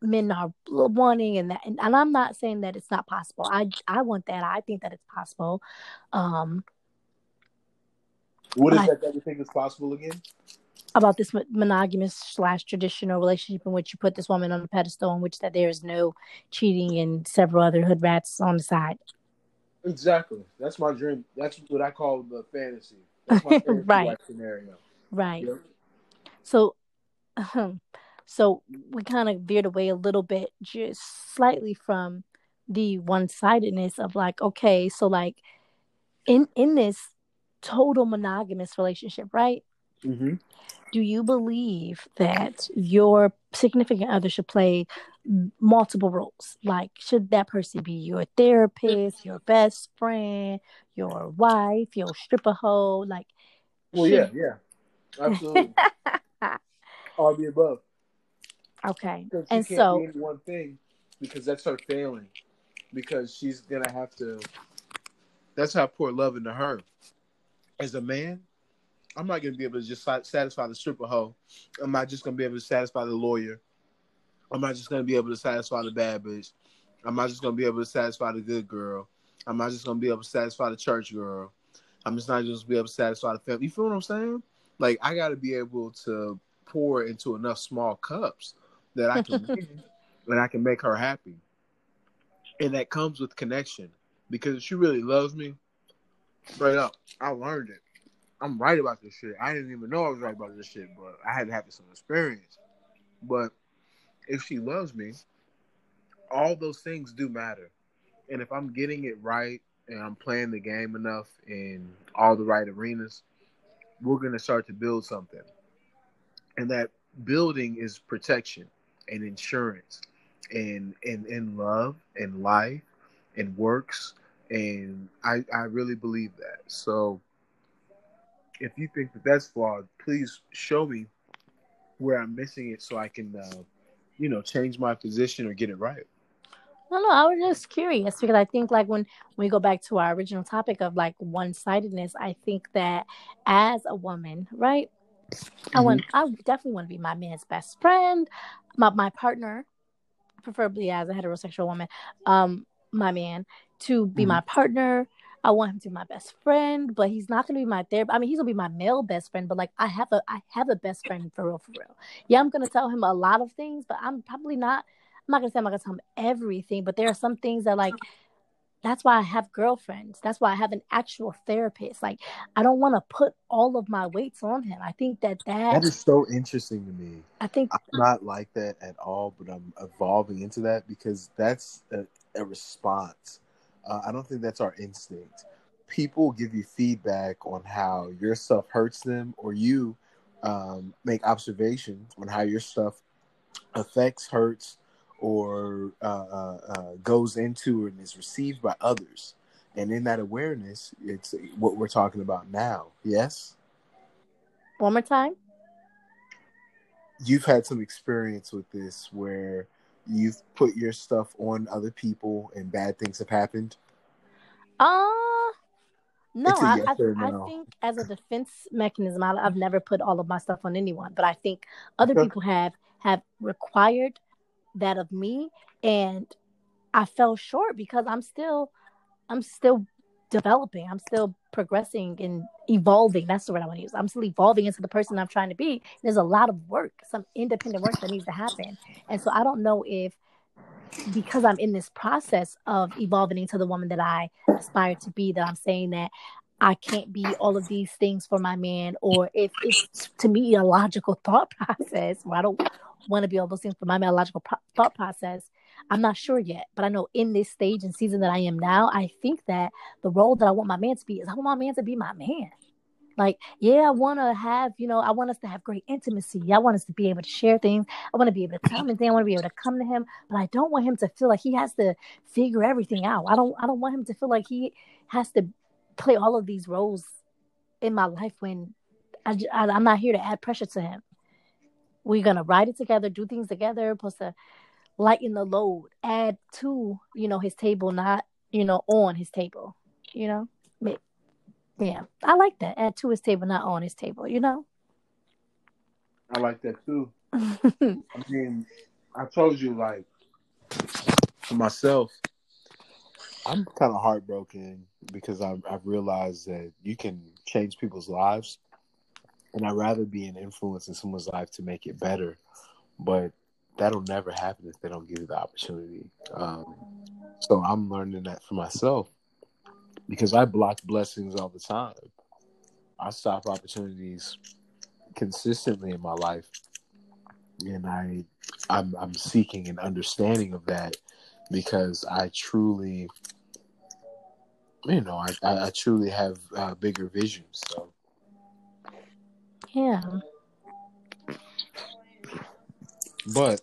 [0.01, 3.69] men are wanting and that and, and, i'm not saying that it's not possible i
[3.87, 5.61] i want that i think that it's possible
[6.11, 6.63] um
[8.55, 10.21] what is that I, that you think is possible again?
[10.93, 15.15] About this monogamous slash traditional relationship in which you put this woman on a pedestal
[15.15, 16.13] in which that there is no
[16.49, 18.97] cheating and several other hood rats on the side.
[19.85, 20.43] Exactly.
[20.59, 21.25] That's my dream.
[21.35, 22.97] That's what i call the fantasy.
[23.27, 24.17] That's my fantasy right.
[24.25, 24.75] scenario.
[25.11, 25.45] Right.
[25.45, 25.57] Yep.
[26.43, 26.75] so
[27.37, 27.79] um,
[28.25, 31.01] so we kind of veered away a little bit, just
[31.35, 32.23] slightly from
[32.67, 35.35] the one sidedness of like, okay, so like
[36.25, 37.09] in in this
[37.61, 39.63] total monogamous relationship, right?
[40.03, 40.35] Mm-hmm.
[40.91, 44.87] Do you believe that your significant other should play
[45.59, 46.57] multiple roles?
[46.63, 50.59] Like, should that person be your therapist, your best friend,
[50.95, 53.05] your wife, your stripper hoe?
[53.07, 53.27] Like,
[53.93, 54.31] well, should...
[54.33, 54.57] yeah,
[55.19, 55.73] yeah, absolutely.
[57.17, 57.79] All the above.
[58.85, 59.27] Okay.
[59.49, 60.77] And so one thing
[61.21, 62.27] because that's her failing.
[62.93, 64.39] Because she's gonna have to.
[65.55, 66.81] That's how I pour love into her.
[67.81, 68.39] As a man,
[69.17, 71.35] I'm not gonna be able to just satisfy the stripper hoe.
[71.81, 73.59] I'm not just gonna be able to satisfy the lawyer.
[74.51, 76.51] I'm not just gonna be able to satisfy the bad bitch.
[77.03, 79.09] I'm not just gonna be able to satisfy the good girl.
[79.47, 81.51] I'm not just gonna be able to satisfy the church girl.
[82.05, 83.63] I'm just not just gonna be able to satisfy the family.
[83.65, 84.43] You feel what I'm saying?
[84.77, 88.53] Like I gotta be able to pour into enough small cups
[88.93, 89.81] that I can win
[90.27, 91.35] and I can make her happy.
[92.59, 93.89] And that comes with connection.
[94.29, 95.55] Because if she really loves me,
[96.47, 97.81] straight up, I learned it.
[98.41, 99.35] I'm right about this shit.
[99.39, 101.65] I didn't even know I was right about this shit, but I had to have
[101.69, 102.57] some experience.
[103.21, 103.51] But
[104.27, 105.13] if she loves me,
[106.31, 107.69] all those things do matter.
[108.29, 112.43] And if I'm getting it right and I'm playing the game enough in all the
[112.43, 113.23] right arenas,
[114.01, 115.41] we're going to start to build something.
[116.57, 116.89] And that
[117.23, 118.67] building is protection
[119.09, 120.01] and insurance
[120.51, 122.81] and and in love and life
[123.37, 124.13] and works
[124.51, 126.59] and I I really believe that.
[126.67, 127.19] So
[128.59, 131.07] if you think that that's flawed, please show me
[131.97, 133.63] where I'm missing it so I can uh,
[134.17, 136.05] you know change my position or get it right.
[136.91, 139.81] No, no, I was just curious because I think like when, when we go back
[139.83, 143.05] to our original topic of like one sidedness, I think that
[143.45, 144.89] as a woman, right?
[145.31, 145.77] Mm-hmm.
[145.77, 148.27] I want I definitely want to be my man's best friend
[148.77, 149.65] my my partner,
[150.43, 151.87] preferably as a heterosexual woman,
[152.25, 153.45] um, my man,
[153.81, 154.29] to be mm-hmm.
[154.29, 155.07] my partner.
[155.43, 158.13] I want him to be my best friend, but he's not gonna be my therapist.
[158.13, 160.41] I mean, he's gonna be my male best friend, but like I have a I
[160.49, 161.97] have a best friend for real, for real.
[162.27, 164.85] Yeah, I'm gonna tell him a lot of things, but I'm probably not.
[165.27, 167.63] I'm not gonna say I'm not gonna tell him everything, but there are some things
[167.63, 167.95] that like
[168.83, 170.19] that's why I have girlfriends.
[170.21, 172.01] That's why I have an actual therapist.
[172.01, 172.19] Like
[172.55, 174.79] I don't want to put all of my weights on him.
[174.83, 177.23] I think that that that is so interesting to me.
[177.39, 181.83] I think I'm not like that at all, but I'm evolving into that because that's
[181.91, 183.39] a, a response.
[183.85, 185.45] Uh, I don't think that's our instinct.
[185.87, 189.95] People give you feedback on how your stuff hurts them, or you
[190.43, 193.01] um, make observations on how your stuff
[193.75, 194.77] affects, hurts,
[195.19, 199.35] or uh, uh, uh, goes into and is received by others.
[199.75, 202.87] And in that awareness, it's what we're talking about now.
[203.03, 203.55] Yes?
[204.79, 205.35] One more time.
[207.23, 209.67] You've had some experience with this where
[210.07, 213.77] you've put your stuff on other people and bad things have happened?
[214.79, 215.07] Uh,
[216.33, 217.43] no, I, yes I, no.
[217.43, 220.75] I, think as a defense mechanism, I, have never put all of my stuff on
[220.75, 221.65] anyone, but I think
[221.99, 222.23] other okay.
[222.23, 224.19] people have have required
[224.75, 225.49] that of me
[225.83, 226.25] and
[226.93, 228.71] I fell short because I'm still
[229.29, 229.85] I'm still
[230.31, 230.87] developing.
[230.89, 233.27] I'm still progressing and evolving.
[233.27, 233.93] That's the word I want to use.
[233.93, 235.83] I'm still evolving into the person I'm trying to be.
[236.01, 238.77] There's a lot of work, some independent work that needs to happen.
[239.09, 240.13] And so I don't know if
[241.13, 245.31] because I'm in this process of evolving into the woman that I aspire to be,
[245.33, 246.11] that I'm saying that
[246.59, 250.55] I can't be all of these things for my man, or if it's to me
[250.55, 252.61] a logical thought process where I don't
[253.09, 255.43] want to be all those things for my man, logical pro- thought process.
[255.89, 258.57] I'm not sure yet, but I know in this stage and season that I am
[258.57, 259.71] now, I think that
[260.03, 261.83] the role that I want my man to be is I want my man to
[261.83, 262.49] be my man.
[263.17, 266.41] Like, yeah, I want to have, you know, I want us to have great intimacy.
[266.53, 267.85] I want us to be able to share things.
[268.13, 269.09] I want to be able to tell him things.
[269.09, 271.09] I want to be able to come to him, but I don't want him to
[271.09, 271.93] feel like he has to
[272.27, 273.25] figure everything out.
[273.27, 274.73] I don't, I don't want him to feel like he
[275.07, 275.45] has to
[275.97, 277.05] play all of these roles
[277.81, 278.73] in my life when
[279.25, 281.03] I, I, I'm not here to add pressure to him.
[282.03, 284.33] We're gonna ride it together, do things together, supposed to
[285.01, 289.75] lighten the load, add to, you know, his table, not, you know, on his table.
[290.13, 290.47] You know?
[291.79, 292.77] Yeah, I like that.
[292.77, 294.27] Add to his table, not on his table.
[294.27, 294.65] You know.
[296.29, 297.11] I like that too.
[297.33, 297.97] I
[298.29, 298.65] mean,
[299.15, 300.05] I told you like
[301.41, 302.11] for myself,
[303.47, 308.59] I'm kind of heartbroken because I've, I've realized that you can change people's lives,
[309.55, 312.37] and I'd rather be an influence in someone's life to make it better,
[312.99, 313.31] but
[313.77, 316.05] that'll never happen if they don't give you the opportunity.
[316.33, 316.75] Um,
[317.39, 319.09] so I'm learning that for myself
[320.07, 321.93] because I block blessings all the time.
[322.99, 324.37] I stop opportunities
[325.15, 326.49] consistently in my life,
[327.65, 328.23] and I
[328.69, 330.95] I'm I'm seeking an understanding of that
[331.49, 333.09] because I truly,
[334.85, 337.61] you know, I I, truly have uh, bigger visions.
[337.69, 337.91] So
[339.73, 340.01] yeah,
[343.27, 343.61] but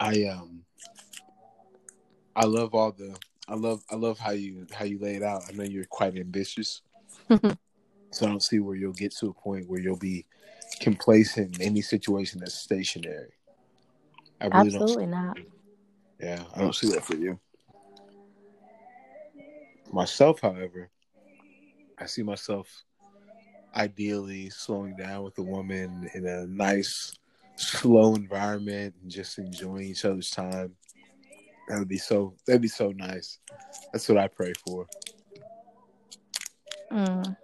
[0.00, 0.64] I um
[2.34, 3.16] I love all the
[3.48, 5.42] I love I love how you how you lay it out.
[5.48, 6.82] I know you're quite ambitious,
[7.28, 7.56] so
[8.22, 10.24] I don't see where you'll get to a point where you'll be
[10.80, 13.32] complacent in any situation that's stationary.
[14.40, 15.38] I really Absolutely not.
[16.20, 17.38] Yeah, I don't see that for you.
[19.92, 20.88] Myself, however,
[21.98, 22.84] I see myself
[23.74, 27.12] ideally slowing down with a woman in a nice,
[27.56, 30.76] slow environment and just enjoying each other's time
[31.68, 32.34] that would be so.
[32.46, 33.38] That'd be so nice.
[33.92, 34.86] That's what I pray for.
[36.90, 37.36] Mm.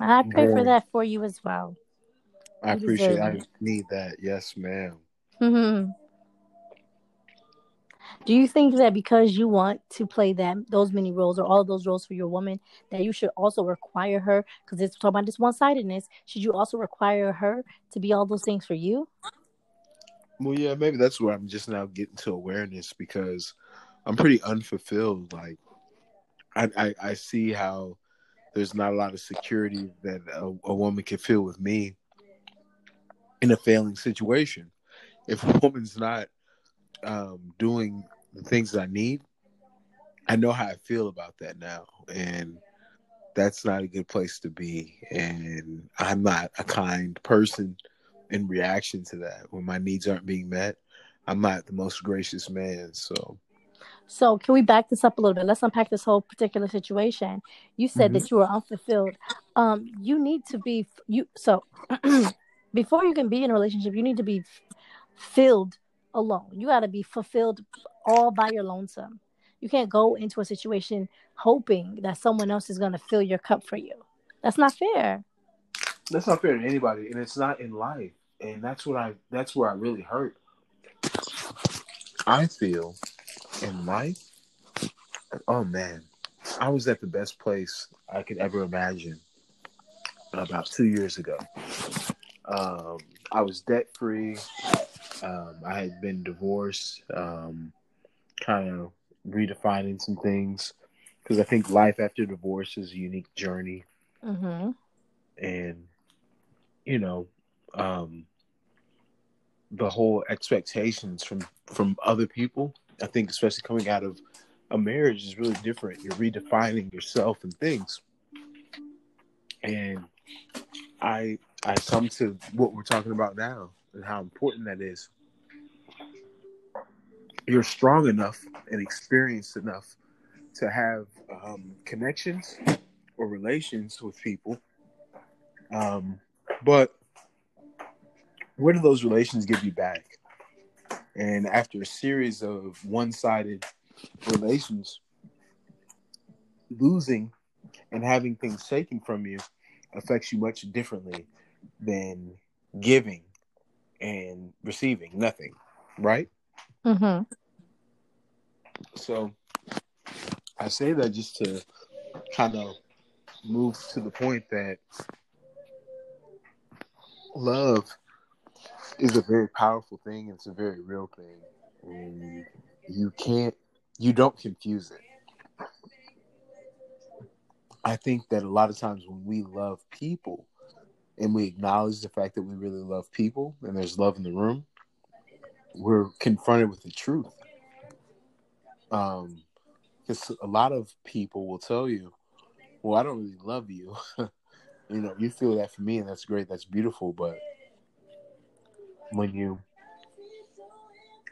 [0.00, 1.76] I pray for that for you as well.
[2.62, 3.18] I you appreciate.
[3.20, 4.16] I need that.
[4.22, 4.98] Yes, ma'am.
[5.42, 5.90] Mm-hmm.
[8.24, 11.64] Do you think that because you want to play that those many roles or all
[11.64, 14.44] those roles for your woman, that you should also require her?
[14.64, 16.08] Because it's talking about this one sidedness.
[16.26, 19.08] Should you also require her to be all those things for you?
[20.40, 23.54] Well, yeah, maybe that's where I'm just now getting to awareness because
[24.06, 25.32] I'm pretty unfulfilled.
[25.32, 25.58] Like,
[26.56, 27.96] I I, I see how
[28.54, 31.96] there's not a lot of security that a, a woman can feel with me
[33.42, 34.70] in a failing situation.
[35.28, 36.28] If a woman's not
[37.02, 39.22] um, doing the things that I need,
[40.28, 42.58] I know how I feel about that now, and
[43.34, 44.98] that's not a good place to be.
[45.10, 47.76] And I'm not a kind person
[48.30, 49.46] in reaction to that.
[49.50, 50.76] When my needs aren't being met
[51.26, 53.38] i'm not the most gracious man so.
[54.06, 55.46] So can we back this up a little bit?
[55.46, 57.40] Let's unpack this whole particular situation.
[57.78, 58.18] You said mm-hmm.
[58.18, 59.16] that you were unfulfilled.
[59.56, 61.64] Um you need to be you so
[62.74, 64.42] before you can be in a relationship you need to be
[65.14, 65.78] filled
[66.14, 67.64] alone you got to be fulfilled
[68.06, 69.20] all by your lonesome
[69.60, 73.38] you can't go into a situation hoping that someone else is going to fill your
[73.38, 73.94] cup for you
[74.42, 75.24] that's not fair
[76.10, 78.12] that's not fair to anybody, and it's not in life.
[78.40, 79.14] And that's what I.
[79.30, 80.36] That's where I really hurt.
[82.26, 82.94] I feel
[83.62, 84.22] in life.
[85.48, 86.02] Oh man,
[86.60, 89.18] I was at the best place I could ever imagine
[90.32, 91.38] about two years ago.
[92.44, 92.98] Um,
[93.32, 94.36] I was debt free.
[95.24, 97.02] Um, I had been divorced.
[97.12, 97.72] Um,
[98.40, 98.92] kind of
[99.28, 100.74] redefining some things
[101.22, 103.84] because I think life after divorce is a unique journey.
[104.24, 104.70] Mm-hmm.
[105.38, 105.84] And
[106.84, 107.26] you know,
[107.74, 108.26] um,
[109.70, 112.74] the whole expectations from from other people.
[113.02, 114.20] I think, especially coming out of
[114.70, 116.02] a marriage, is really different.
[116.02, 118.00] You're redefining yourself and things,
[119.62, 120.04] and
[121.00, 125.08] I I come to what we're talking about now and how important that is.
[127.46, 129.96] You're strong enough and experienced enough
[130.54, 131.06] to have
[131.44, 132.56] um, connections
[133.16, 134.60] or relations with people
[135.74, 136.20] um,
[136.62, 136.94] but
[138.56, 140.04] what do those relations give you back?
[141.16, 143.64] And after a series of one sided
[144.30, 145.00] relations,
[146.78, 147.32] losing
[147.92, 149.38] and having things taken from you
[149.94, 151.26] affects you much differently
[151.80, 152.32] than
[152.80, 153.22] giving
[154.00, 155.52] and receiving nothing,
[155.98, 156.28] right?
[156.84, 157.22] Mm-hmm.
[158.96, 159.30] So
[160.58, 161.62] I say that just to
[162.34, 162.74] kind of
[163.44, 164.78] move to the point that
[167.34, 167.84] love
[168.98, 170.30] is a very powerful thing.
[170.32, 171.36] It's a very real thing.
[171.82, 172.44] And
[172.88, 173.54] you can't,
[173.98, 175.00] you don't confuse it.
[177.84, 180.46] I think that a lot of times when we love people
[181.18, 184.32] and we acknowledge the fact that we really love people and there's love in the
[184.32, 184.66] room,
[185.74, 187.32] we're confronted with the truth.
[188.90, 189.42] Um,
[190.06, 192.12] because a lot of people will tell you,
[192.82, 194.30] "Well, I don't really love you." you
[195.00, 196.48] know, you feel that for me, and that's great.
[196.48, 197.12] That's beautiful.
[197.12, 197.38] But
[199.12, 199.58] when you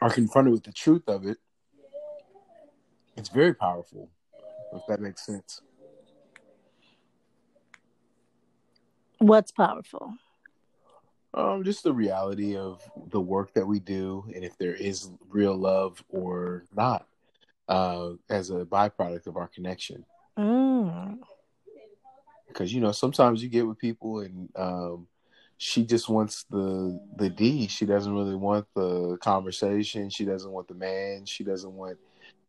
[0.01, 1.37] are confronted with the truth of it,
[3.15, 4.09] it's very powerful.
[4.73, 5.61] If that makes sense.
[9.23, 10.15] What's powerful?
[11.33, 15.55] Um, just the reality of the work that we do, and if there is real
[15.55, 17.07] love or not,
[17.69, 20.03] uh, as a byproduct of our connection.
[20.37, 21.19] Mm.
[22.49, 25.07] Because you know, sometimes you get with people, and um,
[25.57, 27.67] she just wants the the D.
[27.67, 30.09] She doesn't really want the conversation.
[30.09, 31.25] She doesn't want the man.
[31.25, 31.97] She doesn't want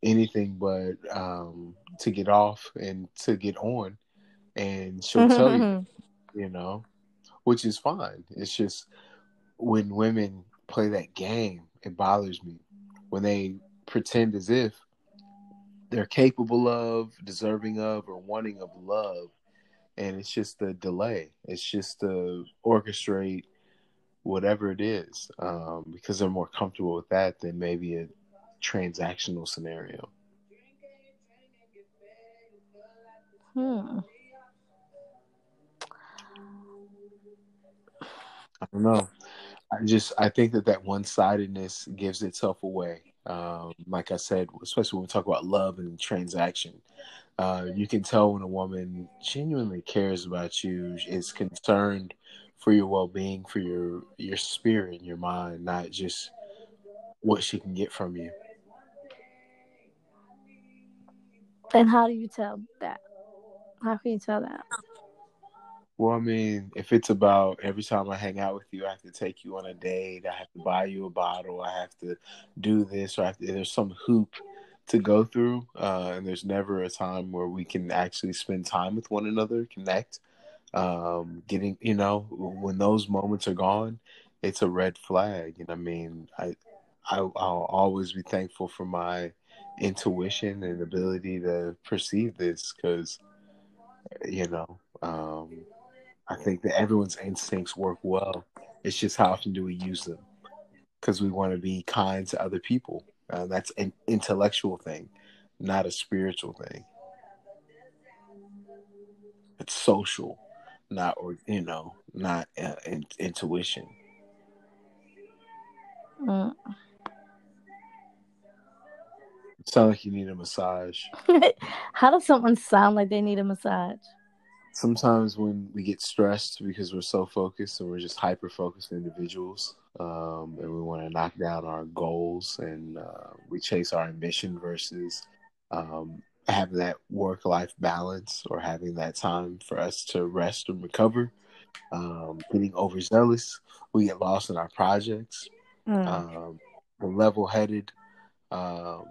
[0.02, 3.96] anything but um, to get off and to get on.
[4.56, 5.86] And she'll tell you,
[6.34, 6.84] you know,
[7.44, 8.24] which is fine.
[8.30, 8.86] It's just
[9.56, 12.58] when women play that game, it bothers me
[13.10, 13.56] when they
[13.86, 14.74] pretend as if
[15.90, 19.28] they're capable of, deserving of, or wanting of love.
[19.96, 21.30] And it's just the delay.
[21.44, 23.44] It's just to orchestrate
[24.24, 28.08] whatever it is um, because they're more comfortable with that than maybe a
[28.60, 30.08] transactional scenario.
[33.52, 34.00] Hmm.
[38.60, 39.08] I don't know.
[39.72, 43.02] I just I think that that one sidedness gives itself away.
[43.26, 46.74] Um, like I said, especially when we talk about love and transaction,
[47.38, 52.14] uh, you can tell when a woman genuinely cares about you, is concerned
[52.58, 56.30] for your well being, for your your spirit, your mind, not just
[57.20, 58.30] what she can get from you.
[61.72, 63.00] And how do you tell that?
[63.82, 64.64] How can you tell that?
[65.96, 69.02] Well, I mean, if it's about every time I hang out with you, I have
[69.02, 71.96] to take you on a date, I have to buy you a bottle, I have
[72.00, 72.16] to
[72.60, 74.34] do this, or I have to, there's some hoop
[74.88, 78.96] to go through, uh, and there's never a time where we can actually spend time
[78.96, 80.18] with one another, connect.
[80.74, 83.98] Um, getting, you know, when those moments are gone,
[84.42, 85.56] it's a red flag.
[85.60, 86.56] And I mean, I,
[87.10, 89.32] I I'll always be thankful for my
[89.78, 93.18] intuition and ability to perceive this because,
[94.24, 95.64] you know, um,
[96.28, 98.44] I think that everyone's instincts work well.
[98.82, 100.18] It's just how often do we use them?
[101.00, 103.04] Because we want to be kind to other people.
[103.30, 105.08] Uh, that's an intellectual thing,
[105.60, 106.84] not a spiritual thing.
[109.60, 110.38] It's social,
[110.90, 113.86] not or you know, not uh, in, intuition.
[116.22, 116.54] Mm.
[119.66, 121.00] Sound like you need a massage.
[121.92, 123.96] How does someone sound like they need a massage?
[124.74, 129.76] Sometimes when we get stressed because we're so focused and we're just hyper focused individuals
[130.00, 134.58] um, and we want to knock down our goals and uh, we chase our ambition
[134.58, 135.22] versus
[135.70, 140.82] um, having that work life balance or having that time for us to rest and
[140.82, 141.32] recover
[141.92, 143.60] um, getting overzealous
[143.92, 145.48] we get lost in our projects
[145.86, 146.08] Mm.
[146.08, 146.58] um,
[146.98, 147.92] the level headed
[148.50, 149.04] um,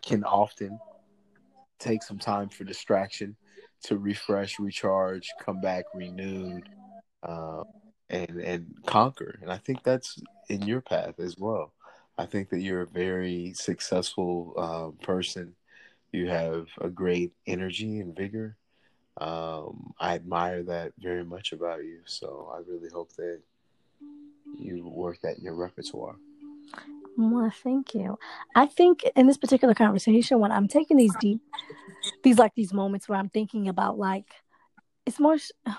[0.00, 0.80] can often
[1.78, 3.36] take some time for distraction
[3.84, 6.68] to refresh, recharge, come back renewed,
[7.22, 7.62] uh,
[8.08, 9.38] and and conquer.
[9.42, 11.72] And I think that's in your path as well.
[12.18, 15.54] I think that you're a very successful uh, person.
[16.12, 18.56] You have a great energy and vigor.
[19.18, 22.00] Um, I admire that very much about you.
[22.04, 23.40] So I really hope that
[24.58, 26.16] you work that in your repertoire.
[27.16, 28.18] Well, thank you.
[28.54, 31.40] I think in this particular conversation, when I'm taking these deep,
[32.22, 34.26] these like these moments where I'm thinking about like,
[35.06, 35.36] it's more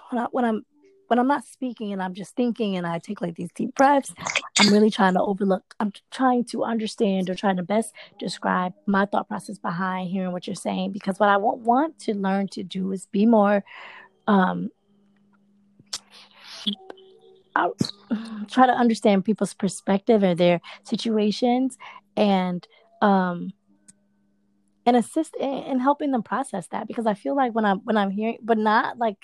[0.10, 0.66] when, I, when I'm
[1.08, 4.14] when I'm not speaking and I'm just thinking and I take like these deep breaths.
[4.60, 5.76] I'm really trying to overlook.
[5.80, 10.48] I'm trying to understand or trying to best describe my thought process behind hearing what
[10.48, 13.64] you're saying because what I want want to learn to do is be more
[14.28, 14.70] um
[18.50, 21.78] Try to understand people's perspective or their situations
[22.16, 22.66] and
[23.02, 23.54] um
[24.86, 26.88] and assist in, in helping them process that.
[26.88, 29.18] Because I feel like when I'm when I'm hearing, but not like,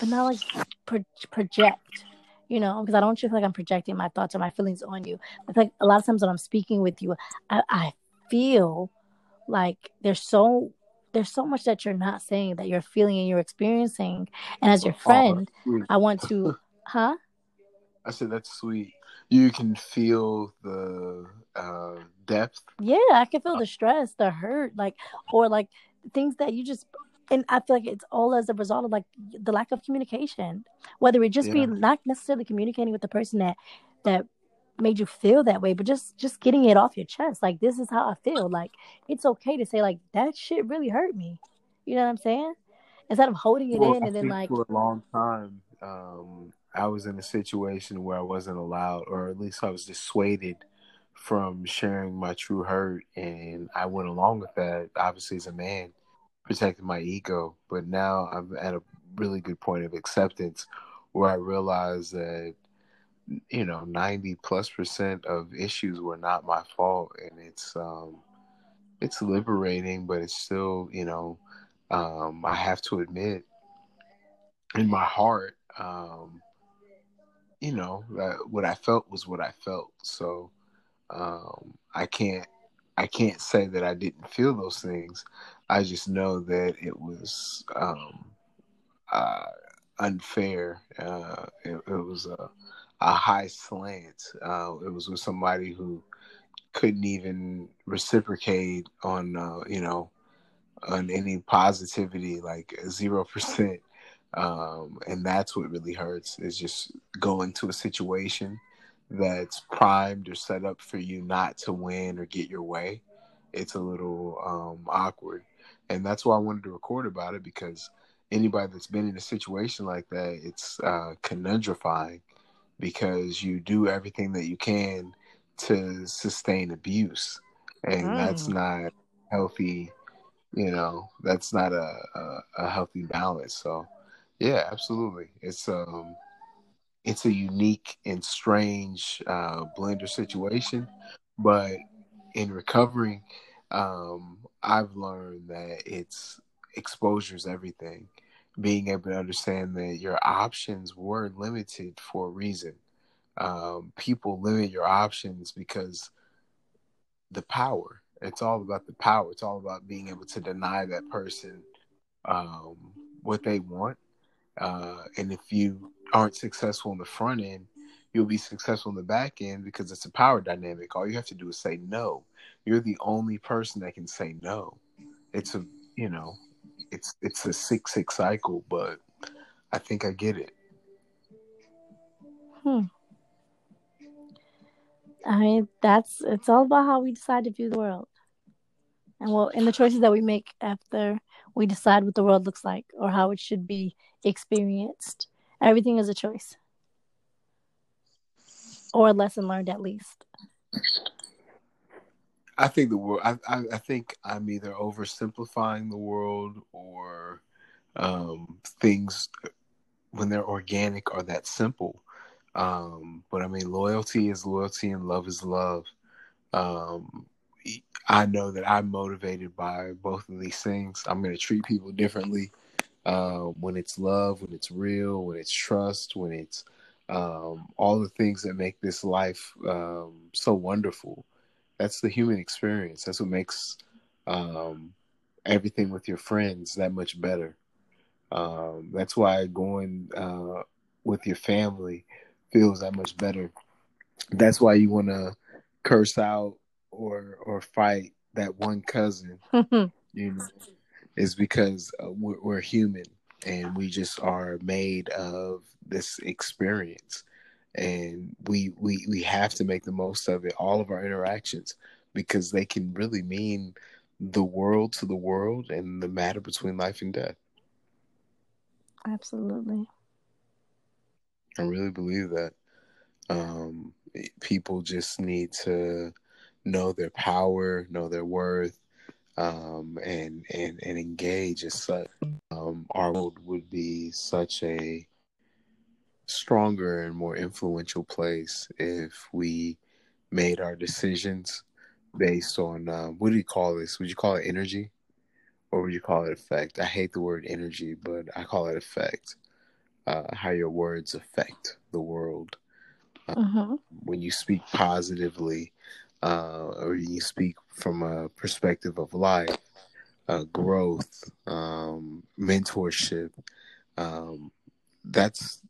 [0.00, 0.40] but not like
[0.86, 2.04] pro- project,
[2.48, 5.04] you know, because I don't feel like I'm projecting my thoughts or my feelings on
[5.04, 5.18] you.
[5.48, 7.14] It's like a lot of times when I'm speaking with you,
[7.48, 7.92] I, I
[8.28, 8.90] feel
[9.46, 10.72] like there's so
[11.12, 14.28] there's so much that you're not saying that you're feeling and you're experiencing,
[14.60, 15.50] and as your friend,
[15.88, 16.56] I want to,
[16.88, 17.16] huh?
[18.04, 18.94] I said that's sweet.
[19.28, 22.62] You can feel the uh, depth.
[22.80, 24.94] Yeah, I can feel the stress, the hurt, like
[25.32, 25.68] or like
[26.14, 26.86] things that you just
[27.30, 30.64] and I feel like it's all as a result of like the lack of communication.
[30.98, 31.54] Whether it just yeah.
[31.54, 33.56] be not necessarily communicating with the person that
[34.04, 34.24] that
[34.80, 37.42] made you feel that way, but just just getting it off your chest.
[37.42, 38.48] Like this is how I feel.
[38.48, 38.72] Like
[39.08, 41.38] it's okay to say like that shit really hurt me.
[41.84, 42.54] You know what I'm saying?
[43.10, 46.86] Instead of holding it well, in and then like for a long time, um, I
[46.86, 50.56] was in a situation where I wasn't allowed, or at least I was dissuaded
[51.14, 54.90] from sharing my true hurt, and I went along with that.
[54.96, 55.92] Obviously, as a man,
[56.44, 57.56] protecting my ego.
[57.68, 58.82] But now I'm at a
[59.16, 60.66] really good point of acceptance
[61.12, 62.54] where I realize that
[63.50, 68.16] you know 90 plus percent of issues were not my fault and it's um
[69.00, 71.38] it's liberating but it's still you know
[71.90, 73.44] um i have to admit
[74.76, 76.40] in my heart um
[77.60, 78.04] you know
[78.50, 80.50] what i felt was what i felt so
[81.10, 82.46] um i can't
[82.96, 85.24] i can't say that i didn't feel those things
[85.68, 88.24] i just know that it was um
[89.12, 89.46] uh
[90.00, 92.50] unfair uh it, it was a
[93.00, 94.32] a high slant.
[94.42, 96.02] Uh, it was with somebody who
[96.72, 100.10] couldn't even reciprocate on, uh, you know,
[100.88, 103.80] on any positivity, like zero percent.
[104.34, 108.58] Um, and that's what really hurts is just going to a situation
[109.10, 113.00] that's primed or set up for you not to win or get your way.
[113.52, 115.42] It's a little um, awkward,
[115.88, 117.88] and that's why I wanted to record about it because
[118.30, 122.20] anybody that's been in a situation like that, it's uh, conundrifying
[122.78, 125.14] because you do everything that you can
[125.56, 127.40] to sustain abuse
[127.84, 128.16] and mm.
[128.16, 128.92] that's not
[129.30, 129.90] healthy
[130.54, 133.86] you know that's not a, a, a healthy balance so
[134.38, 136.14] yeah absolutely it's um
[137.04, 140.86] it's a unique and strange uh, blender situation
[141.38, 141.76] but
[142.34, 143.22] in recovering
[143.70, 146.40] um, i've learned that it's
[146.76, 148.08] exposure is everything
[148.60, 152.74] being able to understand that your options were limited for a reason.
[153.36, 156.10] Um, people limit your options because
[157.30, 158.02] the power.
[158.20, 159.30] It's all about the power.
[159.30, 161.62] It's all about being able to deny that person
[162.24, 162.76] um,
[163.22, 163.96] what they want.
[164.60, 167.66] Uh, and if you aren't successful in the front end,
[168.12, 170.96] you'll be successful in the back end because it's a power dynamic.
[170.96, 172.24] All you have to do is say no.
[172.64, 174.76] You're the only person that can say no.
[175.32, 175.64] It's a,
[175.96, 176.34] you know,
[176.90, 178.98] it's it's a six six cycle, but
[179.72, 180.52] I think I get it.
[182.62, 182.84] Hmm.
[185.26, 188.08] I mean, that's it's all about how we decide to view the world,
[189.20, 191.20] and well, and the choices that we make after
[191.54, 195.28] we decide what the world looks like or how it should be experienced.
[195.60, 196.56] Everything is a choice,
[198.94, 200.24] or a lesson learned, at least.
[202.56, 203.20] I think the world.
[203.24, 207.42] I, I, I think I'm either oversimplifying the world or
[207.96, 209.28] um, things
[210.10, 212.02] when they're organic are that simple.
[212.54, 215.84] Um, but I mean, loyalty is loyalty and love is love.
[216.52, 217.26] Um,
[218.08, 221.02] I know that I'm motivated by both of these things.
[221.06, 222.50] I'm going to treat people differently
[223.04, 226.64] uh, when it's love, when it's real, when it's trust, when it's
[227.08, 231.24] um, all the things that make this life um, so wonderful
[231.78, 233.04] that's the human experience.
[233.04, 233.78] That's what makes
[234.26, 234.92] um,
[235.46, 237.56] everything with your friends that much better.
[238.30, 240.62] Um, that's why going uh,
[241.04, 242.04] with your family
[242.52, 243.52] feels that much better.
[244.30, 245.34] That's why you want to
[245.84, 246.56] curse out
[246.90, 249.38] or or fight that one cousin.
[249.52, 250.46] you know,
[251.16, 253.04] is because uh, we're, we're human
[253.44, 257.24] and we just are made of this experience.
[257.74, 261.74] And we we we have to make the most of it all of our interactions
[262.14, 263.74] because they can really mean
[264.20, 267.36] the world to the world and the matter between life and death.
[269.06, 269.86] Absolutely.
[271.58, 272.52] I really believe that
[273.30, 273.92] um,
[274.40, 276.12] people just need to
[276.70, 278.78] know their power know their worth
[279.36, 282.08] um, and and and engage as such
[282.50, 285.06] um, our world would be such a
[286.26, 289.78] stronger and more influential place if we
[290.30, 291.64] made our decisions
[292.16, 293.98] based on um, what do you call this?
[293.98, 294.90] Would you call it energy,
[295.70, 296.78] or would you call it effect?
[296.78, 299.36] I hate the word energy, but I call it effect.
[300.06, 302.56] Uh, how your words affect the world.
[303.28, 303.74] Mm-hmm.
[304.04, 305.72] When you speak positively,
[306.22, 309.56] uh, or you speak from a perspective of life,
[310.28, 313.30] uh, growth, um, mentorship,
[313.96, 314.50] um,
[315.04, 315.62] that's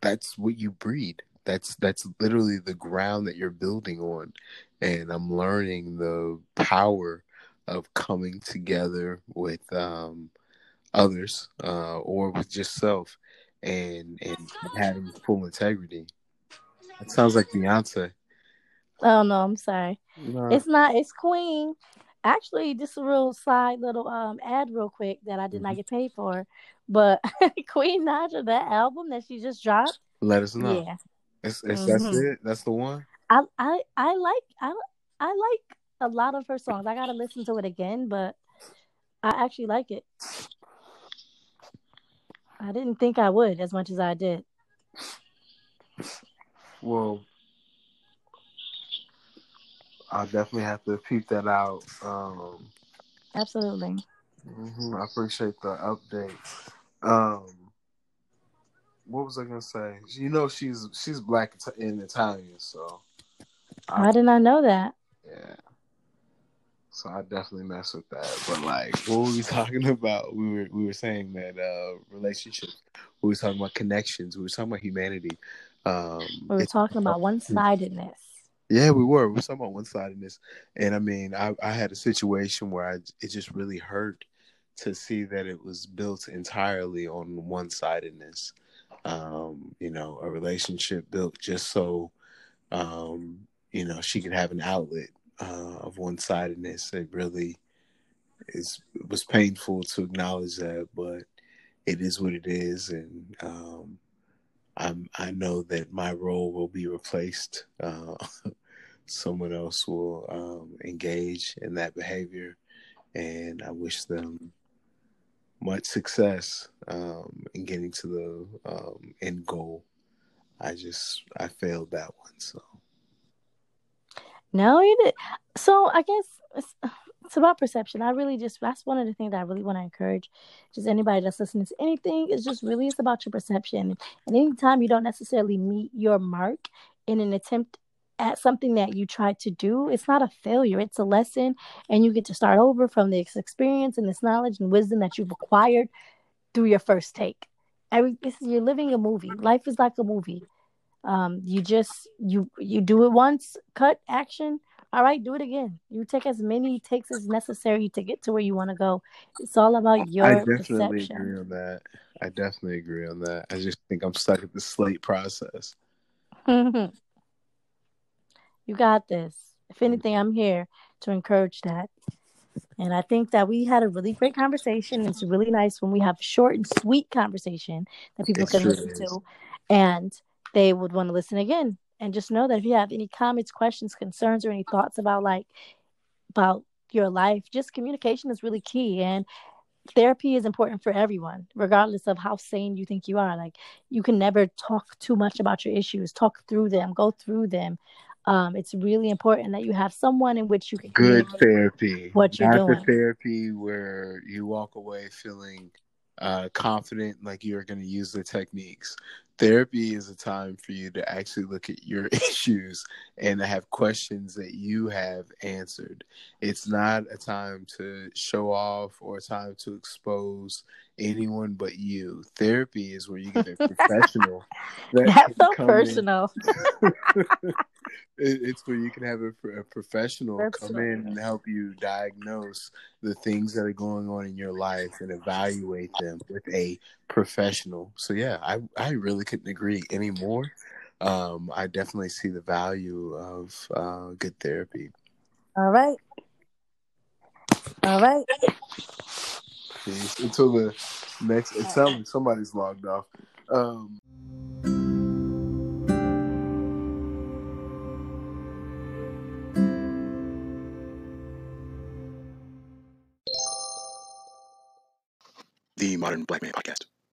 [0.00, 1.22] that's what you breed.
[1.44, 4.32] That's that's literally the ground that you're building on,
[4.80, 7.24] and I'm learning the power
[7.66, 10.30] of coming together with um,
[10.94, 13.16] others uh, or with just self,
[13.62, 16.06] and and having full integrity.
[16.98, 18.12] That sounds like Beyonce.
[19.02, 19.98] Oh no, I'm sorry.
[20.16, 20.48] No.
[20.50, 20.94] It's not.
[20.94, 21.74] It's Queen.
[22.24, 25.76] Actually, just a real side little um ad, real quick that I did not Mhm.
[25.76, 26.46] get paid for,
[26.88, 27.20] but
[27.70, 29.98] Queen Naija, that album that she just dropped.
[30.20, 30.82] Let us know.
[30.84, 30.96] Yeah,
[31.44, 32.32] It's, it's, That's Mhm.
[32.32, 32.38] it.
[32.42, 33.06] That's the one.
[33.30, 34.74] I I I like I
[35.20, 36.86] I like a lot of her songs.
[36.86, 38.36] I gotta listen to it again, but
[39.22, 40.04] I actually like it.
[42.60, 44.44] I didn't think I would as much as I did.
[46.82, 47.24] Well,
[50.10, 51.82] I'll definitely have to peep that out.
[52.02, 52.66] Um,
[53.34, 53.96] Absolutely.
[54.48, 56.36] mhm, I appreciate the update.
[57.02, 57.44] Um,
[59.06, 59.98] what was I gonna say?
[60.10, 63.00] You know, she's she's black and Italian, so
[63.88, 64.94] I did not know that.
[65.26, 65.54] yeah.
[66.90, 68.44] So I definitely mess with that.
[68.48, 70.34] But like, what were we talking about?
[70.34, 72.82] We were we were saying that uh relationships.
[73.22, 74.36] We were talking about connections.
[74.36, 75.38] We were talking about humanity.
[75.86, 78.27] Um, We were talking about one sidedness.
[78.70, 79.28] Yeah, we were.
[79.28, 80.40] We were talking about one sidedness,
[80.76, 84.24] and I mean, I, I had a situation where I it just really hurt
[84.78, 88.52] to see that it was built entirely on one sidedness.
[89.04, 92.10] Um, you know, a relationship built just so,
[92.72, 93.38] um,
[93.72, 95.08] you know, she could have an outlet
[95.40, 96.92] uh, of one sidedness.
[96.92, 97.56] It really
[98.48, 101.22] is it was painful to acknowledge that, but
[101.86, 103.98] it is what it is, and um,
[104.78, 107.66] I'm, I know that my role will be replaced.
[107.82, 108.14] Uh,
[109.06, 112.56] someone else will um, engage in that behavior,
[113.14, 114.52] and I wish them
[115.60, 118.06] much success um, in getting to
[118.64, 119.84] the um, end goal.
[120.60, 122.62] I just I failed that one, so
[124.52, 125.14] No, you did.
[125.56, 126.64] So I guess
[127.28, 128.02] it's, it's about perception.
[128.02, 130.30] I really just that's one of the things that I really want to encourage.
[130.74, 133.96] Just anybody that's listening to anything is just really it's about your perception.
[134.26, 136.68] And anytime you don't necessarily meet your mark
[137.06, 137.78] in an attempt
[138.18, 140.80] at something that you tried to do, it's not a failure.
[140.80, 141.54] It's a lesson,
[141.88, 145.18] and you get to start over from this experience and this knowledge and wisdom that
[145.18, 145.88] you've acquired
[146.54, 147.46] through your first take.
[147.92, 149.30] Every this is you're living a movie.
[149.36, 150.42] Life is like a movie.
[151.04, 154.60] Um, you just you you do it once, cut action.
[154.92, 155.78] All right, do it again.
[155.90, 159.02] You take as many takes as necessary to get to where you want to go.
[159.38, 161.16] It's all about your I definitely perception.
[161.16, 161.82] agree on that.
[162.22, 163.46] I definitely agree on that.
[163.50, 165.76] I just think I'm stuck at the slate process.
[166.48, 166.90] you
[168.74, 169.34] got this.
[169.68, 170.68] If anything, I'm here
[171.00, 171.90] to encourage that.
[172.78, 175.06] And I think that we had a really great conversation.
[175.06, 177.86] It's really nice when we have short and sweet conversation
[178.16, 178.98] that people It can sure listen is.
[179.00, 179.22] to
[179.68, 180.12] and
[180.54, 181.76] they would want to listen again.
[182.00, 185.22] And just know that if you have any comments, questions, concerns, or any thoughts about
[185.22, 185.46] like
[186.30, 189.02] about your life, just communication is really key.
[189.02, 189.24] And
[189.94, 193.36] therapy is important for everyone, regardless of how sane you think you are.
[193.36, 193.56] Like
[193.90, 196.12] you can never talk too much about your issues.
[196.12, 197.78] Talk through them, go through them.
[198.26, 202.10] Um, it's really important that you have someone in which you can Good therapy.
[202.12, 202.78] what you're Not doing.
[202.78, 205.70] the therapy where you walk away feeling
[206.20, 208.96] uh, confident, like you're going to use the techniques.
[209.38, 212.84] Therapy is a time for you to actually look at your issues
[213.16, 216.02] and have questions that you have answered.
[216.40, 220.64] It's not a time to show off or a time to expose
[220.98, 222.24] anyone but you.
[222.36, 224.44] Therapy is where you get a professional.
[224.92, 226.32] that That's so personal.
[228.18, 231.74] it's where you can have a, a professional That's come so in and help you
[231.74, 232.70] diagnose
[233.02, 236.78] the things that are going on in your life and evaluate them with a
[237.08, 237.92] professional.
[237.96, 240.44] So yeah, I I really couldn't agree anymore.
[241.00, 244.90] Um, I definitely see the value of uh, good therapy.
[245.56, 245.96] All right.
[247.84, 248.24] All right.
[250.20, 250.74] Until the
[251.22, 253.06] next, it sounds like somebody's logged off.
[253.50, 254.00] Um,
[265.76, 266.84] the Modern Black Man Podcast.